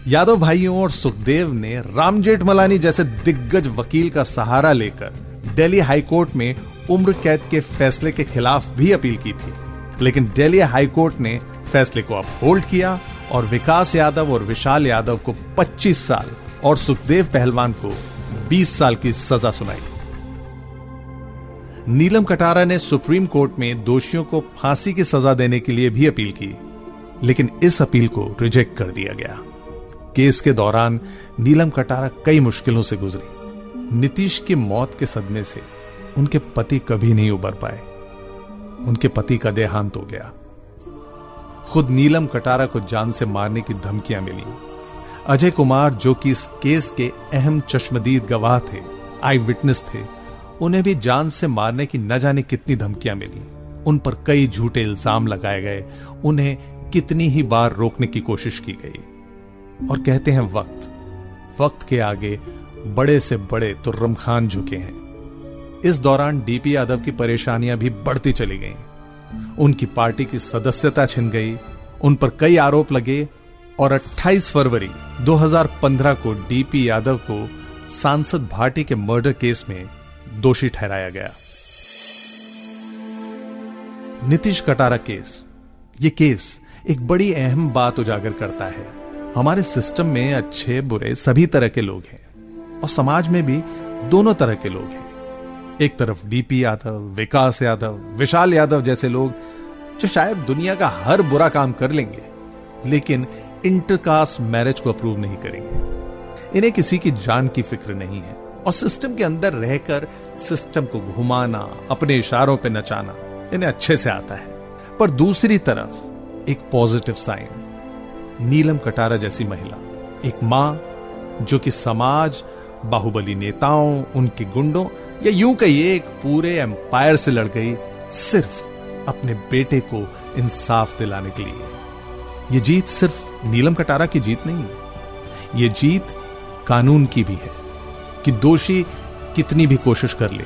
यादव 0.09 0.37
भाइयों 0.37 0.83
और 0.83 0.91
सुखदेव 0.91 1.53
ने 1.53 1.81
राम 1.81 2.23
जेठमलानी 2.23 2.79
जैसे 2.79 3.05
दिग्गज 3.05 3.67
वकील 3.69 4.11
का 4.11 4.23
सहारा 4.25 4.73
लेकर 4.73 5.11
दिल्ली 5.57 5.79
हाई 5.79 6.01
कोर्ट 6.01 6.35
में 6.37 6.55
उम्र 6.91 7.13
कैद 7.13 7.41
के 7.51 7.61
फैसले 7.61 8.13
के 8.13 8.25
खिलाफ 8.25 8.69
भी 8.69 8.93
अपील 8.93 9.17
की 9.17 9.33
थी। 9.33 9.53
लेकिन 10.05 10.25
दिल्ली 10.37 10.59
हाई 10.59 10.87
कोर्ट 10.87 11.21
ने 11.21 11.41
फैसले 11.73 12.03
को 12.03 12.15
अपहोल्ड 12.15 12.65
किया 12.65 13.01
और 13.33 13.47
विकास 13.47 13.95
यादव 13.97 14.33
और 14.33 14.43
विशाल 14.43 14.87
यादव 14.87 15.17
को 15.17 15.35
25 15.59 16.07
साल 16.09 16.31
और 16.65 16.77
सुखदेव 16.77 17.25
पहलवान 17.25 17.73
को 17.73 17.95
20 18.49 18.79
साल 18.79 18.95
की 18.95 19.13
सजा 19.13 19.51
सुनाई 19.51 19.79
नीलम 21.89 22.25
कटारा 22.25 22.65
ने 22.65 22.79
सुप्रीम 22.79 23.27
कोर्ट 23.27 23.53
में 23.59 23.85
दोषियों 23.85 24.25
को 24.25 24.45
फांसी 24.57 24.93
की 24.93 25.05
सजा 25.05 25.35
देने 25.35 25.61
के 25.61 25.73
लिए 25.73 25.91
भी 25.91 26.07
अपील 26.07 26.33
की, 26.43 26.57
लेकिन 27.25 27.51
इस 27.63 27.83
अपील 27.83 28.09
को 28.09 28.37
रिजेक्ट 28.41 28.77
कर 28.77 28.85
दिया 28.85 29.13
गया। 29.13 29.43
केस 30.17 30.41
के 30.41 30.53
दौरान 30.53 31.01
नीलम 31.41 31.71
कटारा 31.71 32.09
कई 32.27 32.41
मुश्किलों 32.41 32.83
से 32.83 32.97
गुजरी। 32.97 33.97
नीतीश 33.99 34.39
की 34.39 34.55
मौत 34.55 34.99
के 34.99 35.07
सदमे 35.07 35.45
से 35.45 35.61
उनके 36.19 36.39
पति 36.39 36.79
कभी 36.79 37.15
नहीं 37.15 37.31
उबर 37.31 37.53
पाए। 37.53 37.79
उनके 38.89 39.09
पति 39.09 39.39
का 39.39 39.51
देहांत 39.51 39.97
हो 39.97 40.03
गया। 40.03 40.33
खुद 41.65 41.91
नीलम 41.91 42.27
कटारा 42.27 42.67
को 42.67 42.81
जान 42.81 43.11
से 43.11 43.27
मारने 43.27 43.61
की 43.61 43.75
धमकियाँ 43.75 44.23
मिली। 44.23 44.45
अजय 45.27 45.51
कुमार, 45.51 45.95
जो 45.95 46.15
कि 46.15 46.31
इस 46.31 46.47
केस 46.47 46.91
के 46.91 47.13
अहम 47.33 47.61
चश्मदीद 47.61 48.25
गवाह 48.25 48.59
थे, 48.59 48.81
आई 49.23 49.39
विटनेस 49.39 49.85
थे, 49.95 49.99
उन्हें 50.61 50.83
भी 50.83 50.95
जान 50.95 51.31
से 51.31 51.47
मारने 51.47 51.87
की 51.87 51.99
न 51.99 52.19
जाने 52.19 52.43
कितनी 52.43 52.77
धमकियाँ 52.77 53.17
मिली। 53.17 53.43
उन 53.85 53.99
पर 53.99 54.25
कई 54.27 54.47
झूठे 54.47 54.83
इल्ज़ाम 54.83 55.27
लगाए 55.27 55.63
गए। 55.63 55.85
उन्हें 56.25 56.57
कितनी 56.91 57.29
ही 57.29 57.43
बार 57.43 57.73
रोकने 57.73 58.07
की 58.07 58.21
कोशिश 58.21 58.59
की 58.59 58.73
गई। 58.73 59.01
और 59.91 60.01
कहते 60.01 60.31
हैं 60.31 60.53
वक्त। 60.53 60.89
वक्त 61.61 61.89
के 61.89 62.01
आगे 62.01 62.41
बड़े 62.87 63.21
से 63.21 63.37
बड़े 63.37 63.75
तुर्रम 63.85 64.15
खान 64.15 64.49
झुके 64.49 64.77
हैं। 64.77 65.03
इस 65.85 65.99
दौरान 65.99 66.41
डीपी 66.41 66.77
यादव 66.77 67.01
की 67.01 67.11
परेशानियाँ 67.11 67.79
भी 67.79 67.91
बढ़ती 67.91 68.33
चली 68.33 68.59
गईं। 68.59 68.75
उनकी 69.59 69.87
पार्टी 69.87 70.25
की 70.25 70.39
सदस्यता 70.39 71.07
छिन 71.07 71.31
गई, 71.31 71.59
उन 72.03 72.15
पर 72.15 72.29
कई 72.29 72.57
आरोप 72.57 72.93
लगे 72.93 73.29
और 73.79 73.93
28 73.93 74.53
फरवरी 74.53 74.91
2015 75.21 76.15
को 76.15 76.35
डीपी 76.35 76.89
यादव 76.89 77.17
को 77.31 77.49
सांसद 77.91 78.49
भाटी 78.53 78.85
के 78.85 78.95
मर्डर 78.95 79.33
केस 79.33 79.65
में 79.69 79.87
दोषी 80.35 80.69
ठहराया 80.69 81.11
गया। 81.11 81.33
नीतीश 84.29 84.61
कटारा 84.61 84.97
केस। 84.97 85.45
ये 86.01 86.11
केस 86.11 86.61
एक 86.91 87.07
बड़ी 87.07 87.33
अहम 87.33 87.69
बात 87.69 87.99
उजागर 87.99 88.33
करता 88.33 88.65
है। 88.65 89.02
हमारे 89.37 89.63
सिस्टम 89.63 90.07
में 90.07 90.35
अच्छे, 90.35 90.81
बुरे 90.81 91.15
सभी 91.15 91.47
तरह 91.47 91.69
के 91.69 91.81
लोग 91.81 92.03
हैं 92.09 92.81
और 92.81 92.89
समाज 92.89 93.29
में 93.29 93.43
भी 93.47 93.57
दोनों 94.09 94.35
तरह 94.35 94.55
के 94.55 94.69
लोग 94.69 94.83
हैं। 94.83 95.79
एक 95.81 95.97
तरफ़ 95.99 96.27
डीपी 96.27 96.65
यादव, 96.65 96.99
विकास 97.17 97.63
यादव, 97.63 97.95
विशाल 98.17 98.55
यादव 98.55 98.83
जैसे 98.83 99.09
लोग 99.09 99.33
जो 100.01 100.09
शायद 100.09 100.37
दुनिया 100.37 100.75
का 100.75 100.89
हर 100.89 101.23
बुरा 101.23 101.49
काम 101.49 101.73
कर 101.73 101.91
लेंगे, 101.91 102.23
लेकिन 102.91 103.27
इंटरकास्ट 103.65 104.41
मैरिज 104.41 104.81
को 104.81 104.93
अप्रूव 104.93 105.19
नहीं 105.19 105.37
करेंगे। 105.37 106.59
इन्हें 106.59 106.73
किसी 106.73 106.99
की 106.99 107.11
जान 107.11 107.49
की 107.49 107.63
फ़िक्र 107.63 107.95
नहीं 107.95 108.21
है 108.21 108.37
और 108.67 108.73
सिस्टम 108.73 109.15
के 109.15 109.25
अंदर 109.25 109.53
रहकर 109.53 110.09
सिस्टम 110.39 110.85
को 110.85 111.01
घुमाना, 111.01 111.69
अपने 111.91 112.17
इशारों 112.17 112.57
पर 112.57 112.71
नचाना 112.71 113.15
इन्हें 113.55 113.69
अच्छे 113.69 113.97
से 113.97 114.11
आता 114.11 114.35
है। 114.35 114.55
पर 114.99 115.11
दूसरी 115.11 115.59
तरफ़ 115.59 116.51
एक 116.51 116.69
पॉजिटिव 116.73 117.15
साइन 117.15 117.62
नीलम 118.41 118.79
कटारा 118.79 119.17
जैसी 119.17 119.45
महिला, 119.45 119.77
एक 120.25 120.43
माँ 120.43 120.81
जो 121.43 121.59
कि 121.59 121.71
समाज, 121.71 122.43
बाहुबली 122.85 123.35
नेताओं, 123.35 124.03
उनके 124.17 124.45
गुंडों 124.45 124.85
या 125.27 125.31
यूँ 125.31 125.55
कहिए 125.55 125.95
एक 125.95 126.05
पूरे 126.23 126.55
एम्पायर 126.59 127.17
से 127.17 127.31
लड़ 127.31 127.47
गई 127.49 127.75
सिर्फ़ 128.11 128.61
अपने 129.09 129.35
बेटे 129.51 129.81
को 129.81 130.07
इंसाफ 130.39 130.99
दिलाने 130.99 131.31
के 131.31 131.45
लिए। 131.45 131.69
ये 132.53 132.61
जीत 132.61 132.87
सिर्फ़ 132.87 133.47
नीलम 133.47 133.75
कटारा 133.75 134.07
की 134.07 134.21
जीत 134.21 134.47
नहीं 134.47 134.63
है। 134.63 135.61
ये 135.61 135.69
जीत 135.69 136.17
कानून 136.67 137.07
की 137.07 137.25
भी 137.25 137.35
है 137.35 137.51
कि 138.25 138.33
दोषी 138.33 138.83
कितनी 139.37 139.67
भी 139.67 139.77
कोशिश 139.77 140.15
कर 140.15 140.31
ले, 140.31 140.45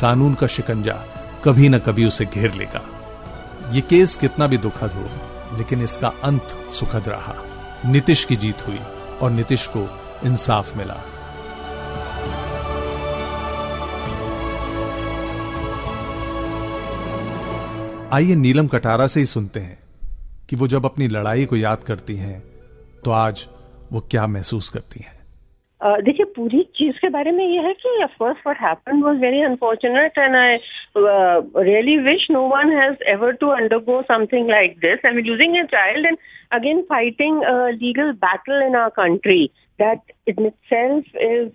कानून 0.00 0.34
का 0.34 0.46
शिकंजा 0.46 1.04
कभी 1.44 1.68
ना 1.68 1.78
कभी 1.78 2.04
उसे 2.04 2.24
घेर 2.24 2.54
लेगा। 2.54 2.82
ये 3.72 3.80
केस 3.80 4.14
कितना 4.16 4.46
भी 4.46 4.56
दुखद 4.56 4.92
हो 4.92 5.04
लेकिन 5.58 5.82
इसका 5.82 6.08
अंत 6.24 6.56
सुखद 6.70 7.08
रहा। 7.08 7.34
नीतीश 7.86 8.24
की 8.24 8.36
जीत 8.36 8.66
हुई 8.66 8.78
और 9.22 9.30
नीतीश 9.30 9.66
को 9.66 9.88
इंसाफ 10.26 10.76
मिला। 10.76 10.98
आइए 18.12 18.34
नीलम 18.36 18.66
कटारा 18.66 19.06
से 19.06 19.20
ही 19.20 19.26
सुनते 19.26 19.60
हैं 19.60 19.78
कि 20.50 20.56
वो 20.56 20.66
जब 20.68 20.84
अपनी 20.84 21.08
लड़ाई 21.08 21.44
को 21.44 21.56
याद 21.56 21.84
करती 21.84 22.16
हैं 22.16 22.38
तो 23.04 23.10
आज 23.10 23.46
वो 23.92 24.00
क्या 24.10 24.26
महसूस 24.26 24.68
करती 24.68 25.04
हैं। 25.04 25.20
देखिए, 26.02 26.26
पूरी 26.26 26.62
चीज़ 26.76 26.96
के 26.96 27.08
बारे 27.08 27.30
में 27.32 27.44
ये 27.44 27.60
है 27.60 27.72
कि 27.74 28.02
of 28.04 28.16
course 28.18 28.36
what 28.46 28.60
happened 28.60 29.04
was 29.04 29.16
very 29.20 29.42
unfortunate 29.42 30.18
and 30.18 30.36
I 30.36 30.56
uh, 30.94 31.42
really 31.54 31.98
wish 31.98 32.28
no 32.28 32.44
one 32.44 32.70
has 32.70 32.96
ever 33.06 33.32
to 33.34 33.50
undergo 33.50 34.04
something 34.06 34.46
like 34.46 34.80
this. 34.80 34.98
I 35.04 35.12
mean, 35.12 35.24
losing 35.24 35.56
a 35.56 35.66
child 35.66 36.04
and 36.04 36.18
again 36.52 36.84
fighting 36.88 37.42
a 37.46 37.70
legal 37.80 38.12
battle 38.12 38.60
in 38.66 38.74
our 38.74 38.90
country 38.90 39.52
that 39.78 40.00
in 40.26 40.52
itself 40.52 41.04
is 41.20 41.52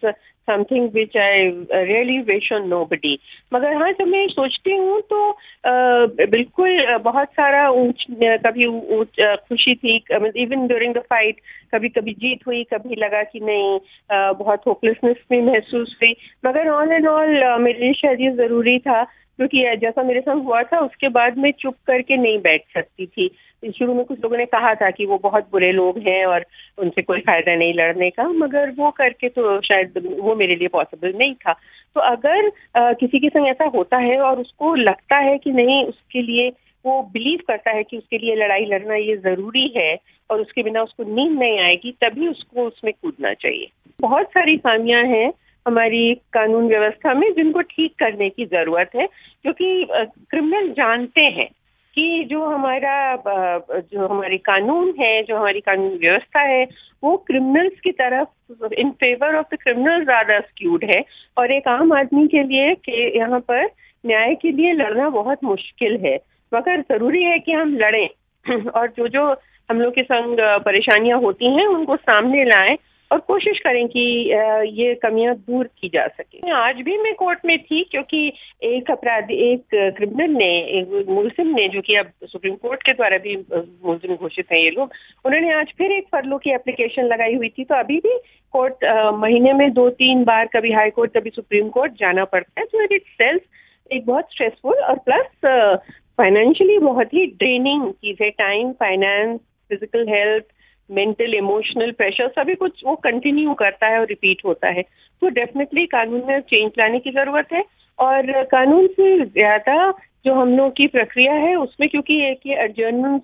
something 0.49 0.89
which 0.93 1.17
I 1.17 1.49
really 1.73 2.17
wish 2.29 2.51
on 2.53 2.67
nobody 2.85 3.17
मगर 3.53 3.73
हाँ 3.73 3.91
जब 3.91 4.07
मैं 4.07 4.27
सोचती 4.27 4.75
हूँ 4.77 5.01
तो 5.01 5.19
uh, 5.31 6.29
बिल्कुल 6.29 6.97
बहुत 7.03 7.27
सारा 7.31 7.69
ऊंच 7.69 8.05
कभी 8.45 8.65
ऊंच 8.65 9.21
खुशी 9.49 9.75
थी 9.75 9.95
इवन 10.43 10.67
ड्यूरिंग 10.67 10.93
द 10.93 11.03
फाइट 11.09 11.41
कभी 11.75 11.89
कभी 11.89 12.13
जीत 12.13 12.47
हुई 12.47 12.63
कभी 12.73 12.95
लगा 12.95 13.23
कि 13.23 13.39
नहीं 13.39 13.79
uh, 13.79 14.39
बहुत 14.39 14.61
होपलेसनेस 14.67 15.17
भी 15.29 15.41
महसूस 15.41 15.97
हुई। 16.01 16.15
मगर 16.45 16.69
ऑल 16.69 16.91
एंड 16.91 17.07
ऑल 17.07 17.61
मेरे 17.61 17.79
लिए 17.79 17.93
शायद 17.93 18.21
ये 18.21 18.31
ज़रूरी 18.35 18.77
था 18.79 19.03
क्योंकि 19.03 19.63
जैसा 19.81 20.03
मेरे 20.03 20.21
साथ 20.21 20.35
हुआ 20.35 20.61
था 20.63 20.79
उसके 20.79 21.09
बाद 21.09 21.37
मैं 21.37 21.51
चुप 21.51 21.75
करके 21.87 22.17
नहीं 22.17 22.37
बैठ 22.37 22.61
सकती 22.73 23.05
थी। 23.05 23.29
शुरू 23.77 23.93
में 23.93 24.03
कुछ 24.05 24.19
लोगों 24.19 24.37
ने 24.37 24.45
कहा 24.45 24.73
था 24.75 24.89
कि 24.91 25.05
वो 25.05 25.17
बहुत 25.17 25.47
बुरे 25.51 25.71
लोग 25.71 25.97
हैं 25.97 26.25
और 26.25 26.45
उनसे 26.77 27.01
कोई 27.01 27.19
फ़ायदा 27.19 27.55
नहीं 27.55 27.73
लड़ने 27.73 28.09
का 28.09 28.23
मगर 28.23 28.69
वो 28.69 28.91
करके 28.91 29.29
तो 29.29 29.61
शायद 29.61 30.17
वो 30.19 30.35
मेरे 30.37 30.55
लिए 30.55 30.67
पॉसिबल 30.67 31.13
नहीं 31.17 31.33
था। 31.33 31.53
तो 31.95 32.01
अगर 32.01 32.51
आ, 32.75 32.93
किसी 32.93 33.19
के 33.19 33.29
संग 33.29 33.47
ऐसा 33.47 33.65
होता 33.65 33.97
है 33.97 34.19
और 34.19 34.39
उसको 34.39 34.75
लगता 34.75 35.17
है 35.17 35.37
कि 35.37 35.51
नहीं 35.51 35.83
उसके 35.85 36.21
लिए 36.21 36.49
वो 36.85 37.01
बिलीव 37.13 37.39
करता 37.47 37.71
है 37.71 37.83
कि 37.83 37.97
उसके 37.97 38.17
लिए 38.17 38.35
लड़ाई 38.35 38.65
लड़ना 38.65 38.95
ये 38.95 39.15
ज़रूरी 39.17 39.67
है 39.77 39.97
और 40.29 40.41
उसके 40.41 40.63
बिना 40.63 40.83
उसको 40.83 41.03
नींद 41.03 41.39
नहीं 41.39 41.59
आएगी 41.59 41.91
तभी 42.01 42.27
उसको 42.27 42.65
उसमें 42.65 42.93
कूदना 42.93 43.33
चाहिए। 43.33 43.67
बहुत 44.01 44.27
सारी 44.27 44.57
खामियाँ 44.57 45.03
हैं 45.05 45.31
हमारी 45.67 46.13
कानून 46.33 46.67
व्यवस्था 46.67 47.13
में 47.13 47.33
जिनको 47.33 47.61
ठीक 47.61 47.95
करने 47.99 48.29
की 48.29 48.45
ज़रूरत 48.45 48.91
है 48.95 49.07
क्योंकि 49.41 49.87
क्रिमिनल 49.91 50.69
जानते 50.69 51.23
हैं। 51.23 51.49
कि 51.97 52.23
जो 52.29 52.45
हमारा 52.45 53.15
जो 53.69 54.07
हमारी 54.07 54.37
कानून 54.37 54.93
है, 54.99 55.23
जो 55.23 55.37
हमारी 55.37 55.59
कानून 55.59 55.97
व्यवस्था 55.97 56.39
है, 56.39 56.67
वो 57.03 57.17
क्रिमिनल्स 57.17 57.79
की 57.79 57.91
तरफ़ 57.91 58.73
in 58.73 58.91
favour 58.91 59.35
of 59.35 59.55
the 59.55 59.57
criminal 59.57 60.03
ज़्यादा 60.03 60.39
स्क्यूड 60.39 60.83
है। 60.83 61.03
और 61.37 61.51
एक 61.51 61.67
आम 61.67 61.93
आदमी 61.93 62.27
के 62.27 62.43
लिए 62.43 62.75
कि 62.75 63.19
यहाँ 63.19 63.39
पर 63.39 63.65
न्याय 64.05 64.35
के 64.35 64.51
लिए 64.51 64.73
लड़ना 64.73 65.09
बहुत 65.09 65.43
मुश्किल 65.43 65.97
है। 66.05 66.15
मगर 66.53 66.81
ज़रूरी 66.81 67.23
है 67.23 67.39
कि 67.39 67.51
हम 67.51 67.75
लड़ें। 67.77 68.09
और 68.75 68.93
जो 68.97 69.07
जो 69.07 69.35
हम 69.71 69.81
लोग 69.81 69.93
के 69.93 70.03
संग 70.03 70.37
परेशानियाँ 70.39 71.19
होती 71.19 71.45
हैं, 71.45 71.65
उनको 71.67 71.95
सामने 71.95 72.43
लाएँ। 72.45 72.77
और 73.11 73.19
कोशिश 73.19 73.59
करें 73.59 73.87
कि 73.87 74.01
ये 74.73 74.93
कमियाँ 74.95 75.35
दूर 75.37 75.67
की 75.79 75.89
जा 75.89 76.05
सके। 76.07 76.51
आज 76.53 76.81
भी 76.85 76.97
मैं 76.97 77.13
कोर्ट 77.15 77.39
में 77.45 77.57
थी 77.59 77.83
क्योंकि 77.91 78.31
एक 78.65 78.91
अपराधी, 78.91 79.35
एक 79.51 79.63
क्रिमिनल 79.97 80.31
ने, 80.33 80.49
एक 80.79 81.05
मुलजिम 81.09 81.53
ने, 81.55 81.67
जो 81.69 81.81
कि 81.81 81.95
अब 81.95 82.11
सुप्रीम 82.25 82.55
कोर्ट 82.55 82.83
के 82.83 82.93
द्वारा 82.93 83.17
भी 83.17 83.35
मुलजिम 83.35 84.15
घोषित 84.15 84.51
हैं 84.51 84.59
ये 84.59 84.69
लोग, 84.71 84.91
उन्होंने 85.25 85.53
आज 85.53 85.71
फिर 85.77 85.91
एक 85.91 86.07
फरलो 86.11 86.37
की 86.37 86.51
एप्लीकेशन 86.53 87.05
लगाई 87.05 87.35
हुई 87.35 87.49
थी। 87.49 87.63
तो 87.63 87.75
अभी 87.75 87.97
भी 87.97 88.17
कोर्ट 88.53 88.85
महीने 89.15 89.53
में 89.53 89.71
दो 89.73 89.89
तीन 89.91 90.23
बार 90.23 90.45
कभी 90.55 90.71
हाई 90.71 90.89
कोर्ट, 90.89 91.17
कभी 91.17 91.29
सुप्रीम 91.29 91.69
कोर्ट 91.69 91.93
जाना 91.99 92.25
पड़ता 92.25 92.59
है। 92.59 92.65
तो 92.65 92.83
इट 92.85 93.03
सेल्फ 93.03 93.41
एक 93.91 94.05
बहुत 94.05 94.31
स्ट्रेसफुल 94.31 94.75
और 94.75 94.99
प्लस 95.07 95.79
फाइनेंशियली 96.17 96.77
बहुत 96.79 97.13
ही 97.13 97.25
ड्रेनिंग 97.27 97.91
चीज़ 97.91 98.23
है। 98.23 98.29
Time, 98.29 98.71
finance, 98.73 99.39
physical 99.39 100.07
health 100.09 100.43
mental 100.91 101.33
emotional 101.33 101.91
pressure 101.91 102.27
सभी 102.27 102.55
कुछ 102.55 102.81
वो 102.85 102.95
कंटिन्यू 102.95 103.53
करता 103.53 103.87
है 103.87 103.99
और 103.99 104.05
रिपीट 104.05 104.41
होता 104.45 104.67
है। 104.67 104.81
तो 105.21 105.29
डेफिनेटली 105.29 105.85
कानून 105.85 106.23
में 106.27 106.39
चेंज 106.39 106.71
लाने 106.79 106.99
की 106.99 107.11
ज़रूरत 107.11 107.47
है 107.53 107.63
और 107.99 108.43
कानून 108.43 108.87
से 108.87 109.25
ज़्यादा 109.25 109.93
जो 110.25 110.33
हम 110.33 110.57
लोग 110.57 110.71
की 110.71 110.87
प्रक्रिया 110.87 111.33
है, 111.33 111.55
उसमें 111.55 111.89
क्योंकि 111.89 112.21
एक 112.31 112.39
ये 112.47 112.55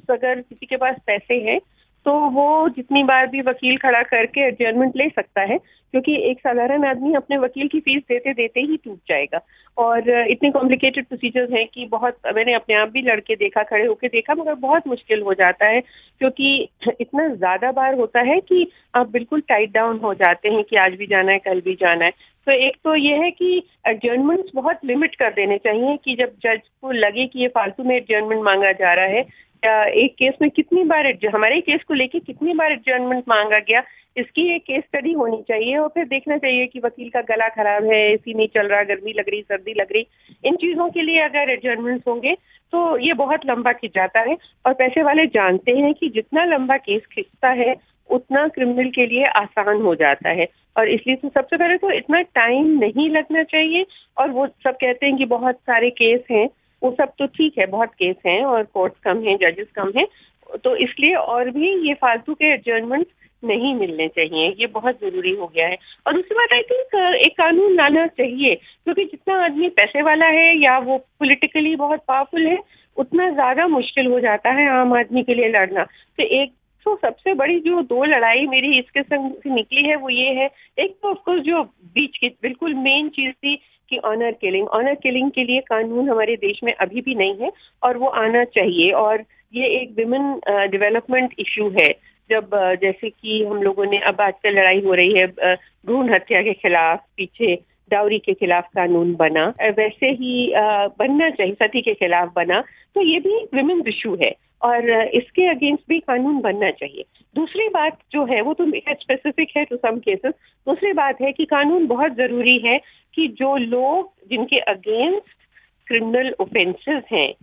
अगर 0.09 0.41
किसी 0.41 0.65
के 0.65 0.77
पास 0.77 0.95
पैसे 1.07 1.33
हैं 1.33 1.59
तो 2.05 2.13
वो 2.29 2.69
जितनी 2.69 3.03
बार 3.03 3.27
भी 3.27 3.41
वकील 3.41 3.77
खड़ा 3.77 4.01
करके 4.03 4.47
एडजमेंट 4.47 4.95
ले 4.97 5.07
सकता 5.09 5.41
है, 5.41 5.57
क्योंकि 5.57 6.15
एक 6.29 6.39
साधारण 6.39 6.85
आदमी 6.85 7.13
अपने 7.13 7.37
वकील 7.37 7.67
की 7.67 7.79
फ़ीस 7.79 8.01
देते 8.09 8.33
देते 8.33 8.59
ही 8.59 8.77
टूट 8.77 8.97
जाएगा। 9.09 9.39
और 9.77 10.09
इतने 10.09 10.49
कॉम्प्लिकेटेड 10.51 11.05
प्रोसीजर्स 11.05 11.51
हैं 11.51 11.65
कि 11.67 11.85
बहुत, 11.85 12.17
मैंने 12.35 12.53
अपने 12.53 12.75
आप 12.75 12.89
भी 12.89 13.01
लड़के 13.01 13.35
देखा, 13.35 13.63
खड़े 13.63 13.85
होके 13.85 14.07
देखा, 14.07 14.33
मगर 14.33 14.55
बहुत 14.55 14.87
मुश्किल 14.87 15.21
हो 15.21 15.33
जाता 15.33 15.65
है, 15.65 15.81
क्योंकि 16.19 16.69
इतना 17.01 17.27
ज़्यादा 17.27 17.71
बार 17.71 17.93
होता 17.93 18.21
है 18.21 18.39
कि 18.39 18.67
आप 18.95 19.11
बिल्कुल 19.11 19.41
टाइट 19.41 19.73
डाउन 19.73 19.99
हो 19.99 20.13
जाते 20.13 20.49
हैं 20.49 20.63
कि 20.63 20.75
आज 20.75 20.93
भी 20.93 21.07
जाना 21.07 21.31
है, 21.31 21.39
कल 21.39 21.61
भी 21.61 21.73
जाना 21.73 22.05
है। 22.05 22.11
तो 22.47 22.51
एक 22.51 22.75
तो 22.83 22.95
ये 22.95 23.15
है 23.17 23.29
कि 23.31 23.61
एडजर्नमेंट्स 23.87 24.51
बहुत 24.55 24.79
लिमिट 24.85 25.15
कर 25.15 25.29
देने 25.29 25.57
चाहिए 25.57 25.97
कि 26.05 26.15
जब 26.15 26.33
जज 26.45 26.59
को 26.81 26.91
लगे 26.91 27.25
कि 27.25 27.39
ये 27.39 27.47
फालतू 27.47 27.83
में 27.83 27.95
एडजर्नमेंट 27.95 28.43
मांगा 28.43 28.71
जा 28.71 28.93
रहा 28.93 29.05
है 29.07 29.21
एक 29.63 30.13
केस 30.13 30.33
में 30.41 30.49
कितनी 30.51 30.83
बार 30.83 31.05
हमारे 31.33 31.59
केस 31.61 31.81
को 31.87 31.93
लेके 31.93 32.19
कितनी 32.21 32.53
बार 32.53 32.71
एडजर्नमेंट 32.71 33.23
मांगा 33.29 33.59
गया, 33.59 33.83
इसकी 34.17 34.47
एक 34.55 34.61
केस 34.61 34.83
स्टडी 34.83 35.11
होनी 35.13 35.41
चाहिए 35.47 35.77
और 35.77 35.87
फिर 35.87 36.05
देखना 36.05 36.37
चाहिए 36.37 36.65
कि 36.65 36.79
वकील 36.79 37.09
का 37.09 37.21
गला 37.23 37.47
खराब 37.49 37.85
है, 37.85 37.99
एसी 38.13 38.33
नहीं 38.33 38.47
चल 38.47 38.67
रहा, 38.67 38.83
गर्मी 38.83 39.13
लग 39.13 39.29
रही, 39.29 39.41
सर्दी 39.41 39.73
लग 39.73 39.93
रही। 39.93 40.05
इन 40.45 40.55
चीज़ों 40.55 40.89
के 40.89 41.01
लिए 41.01 41.19
अगर 41.21 41.49
एडजर्नमेंट 41.51 42.01
होंगे 42.07 42.35
तो 42.73 42.97
ये 42.97 43.13
बहुत 43.15 43.45
लंबा 43.45 43.71
खिंच 43.73 43.91
जाता 43.95 44.19
है 44.19 44.37
और 44.65 44.73
पैसे 44.73 45.03
वाले 45.03 45.25
जानते 45.29 45.71
हैं 45.73 45.93
कि 45.93 46.09
जितना 46.09 46.43
लंबा 46.45 46.77
केस 46.79 47.01
खिंचता 47.11 47.49
है, 47.51 47.75
उतना 48.09 48.47
क्रिमिनल 48.47 48.89
के 48.89 49.05
लिए 49.05 49.25
आसान 49.27 49.81
हो 49.81 49.93
जाता 49.95 50.29
है। 50.31 50.47
और 50.77 50.89
इसलिए 50.89 51.15
तो 51.15 51.29
सबसे 51.29 51.57
पहले 51.57 51.77
तो 51.77 51.91
इतना 51.91 52.21
टाइम 52.35 52.67
नहीं 52.79 53.09
लगना 53.09 53.43
चाहिए 53.45 53.85
और 54.17 54.29
वो 54.29 54.47
सब 54.47 54.75
कहते 54.75 55.05
हैं 55.05 55.17
कि 55.17 55.25
बहुत 55.27 55.55
सारे 55.57 55.89
केस 55.91 56.21
हैं 56.31 56.47
वो 56.83 56.91
सब 56.91 57.11
तो 57.19 57.25
ठीक 57.27 57.57
है, 57.57 57.65
बहुत 57.67 57.89
केस 57.93 58.15
हैं 58.25 58.43
और 58.45 58.63
कोर्ट 58.65 58.93
कम 59.03 59.23
हैं 59.23 59.37
जजेस 59.39 59.67
कम 59.75 59.91
हैं 59.97 60.07
तो 60.63 60.75
इसलिए 60.77 61.15
और 61.15 61.49
भी 61.51 61.69
ये 61.87 61.93
फालतू 61.95 62.33
के 62.33 62.53
एडजर्नमेंट 62.53 63.05
नहीं 63.43 63.73
मिलने 63.75 64.07
चाहिए, 64.07 64.47
ये 64.49 64.67
बहुत 64.67 64.99
ज़रूरी 64.99 65.31
हो 65.35 65.47
गया 65.47 65.67
है। 65.67 65.77
और 66.07 66.13
दूसरी 66.13 66.35
बात 66.35 66.53
आई 66.53 66.61
थिंक 66.63 66.95
एक 67.17 67.33
कानून 67.37 67.73
लाना 67.75 68.05
चाहिए, 68.09 68.55
क्योंकि 68.55 69.03
जितना 69.03 69.35
आदमी 69.45 69.69
पैसे 69.71 70.01
वाला 70.01 70.25
है 70.27 70.57
या 70.57 70.77
वो 70.79 70.97
पॉलिटिकली 71.19 71.75
बहुत 71.75 72.03
पावरफुल 72.07 72.47
है, 72.47 72.57
उतना 72.97 73.29
ज़्यादा 73.29 73.67
मुश्किल 73.67 74.07
हो 74.07 74.19
जाता 74.19 74.51
है 74.51 74.67
आम 74.71 74.93
आदमी 74.93 75.23
के 75.23 75.33
लिए 75.33 75.49
लड़ना। 75.49 75.83
तो 75.83 76.23
एक 76.33 76.53
तो 76.85 76.95
सबसे 76.97 77.33
बड़ी 77.33 77.59
जो 77.61 77.81
दो 77.83 78.03
लड़ाई 78.05 78.47
मेरी 78.47 78.77
इसके 78.79 79.01
संग 79.01 79.31
से 79.33 79.49
निकली 79.49 79.83
है, 79.83 79.95
वो 79.95 80.09
ये 80.09 80.29
है, 80.33 80.49
एक 80.79 80.95
तो 81.01 81.09
ऑफकोर्स 81.09 81.43
जो 81.43 81.63
बीच 81.63 82.17
की, 82.17 82.29
बिल्कुल 82.41 82.73
मेन 82.75 83.09
चीज़ 83.09 83.31
थी 83.33 83.55
कि 83.93 83.99
ऑनर 84.07 84.31
किलिंग 84.31 84.67
ऑनर 84.67 84.95
किलिंग 85.03 85.31
के 85.31 85.43
लिए 85.43 85.59
कानून 85.61 86.09
हमारे 86.09 86.35
देश 86.35 86.59
में 86.63 86.73
अभी 86.73 87.01
भी 87.01 87.15
नहीं 87.15 87.35
है 87.41 87.51
और 87.83 87.97
वो 87.97 88.07
आना 88.07 88.43
चाहिए। 88.43 88.91
और 88.91 89.23
ये 89.53 89.67
एक 89.81 89.91
विमेन 89.97 90.33
डेवलपमेंट 90.71 91.33
इशू 91.39 91.69
है। 91.71 91.91
जब 92.29 92.49
जैसे 92.81 93.09
कि 93.09 93.43
हम 93.43 93.61
लोगों 93.63 93.85
ने 93.85 93.97
अब 93.99 94.21
आजकल 94.21 94.49
लड़ाई 94.49 94.81
हो 94.81 94.93
रही 94.93 95.13
है 95.13 95.27
भ्रूण 95.27 96.13
हत्या 96.13 96.41
के 96.41 96.53
खिलाफ 96.53 97.03
पीछे 97.17 97.55
डाउरी 97.91 98.19
के 98.19 98.33
खिलाफ 98.33 98.67
कानून 98.75 99.13
बना 99.15 99.45
वैसे 99.77 100.09
ही 100.11 100.51
बनना 100.55 101.29
चाहिए, 101.29 101.53
सती 101.53 101.81
के 101.81 101.93
खिलाफ 101.93 102.31
बना। 102.35 102.61
तो 102.95 103.01
ये 103.01 103.19
भी 103.19 103.37
विमेन 103.53 103.83
इशू 103.87 104.15
है। 104.15 104.31
और 104.63 104.89
इसके 105.07 105.45
अगेंस्ट 105.49 105.83
भी 105.89 105.99
कानून 105.99 106.39
बनना 106.41 106.71
चाहिए। 106.71 107.05
दूसरी 107.35 107.67
बात 107.67 107.97
जो 108.11 108.25
है, 108.25 108.41
वो 108.41 108.53
तो 108.53 108.65
स्पेसिफिक 108.69 109.49
है 109.57 109.63
टू 109.65 109.75
सम 109.75 109.97
केसेस 109.99 110.33
दूसरी 110.67 110.93
बात 110.93 111.21
है 111.21 111.31
कि 111.31 111.45
कानून 111.45 111.87
बहुत 111.87 112.15
ज़रूरी 112.15 112.57
है 112.59 112.77
कि 113.13 113.27
जो 113.27 113.57
लोग 113.57 114.13
जिनके 114.29 114.59
अगेंस्ट 114.59 115.25
क्रिमिनल 115.87 116.35
ऑफेंसेस 116.39 117.03
हैं, 117.11 117.33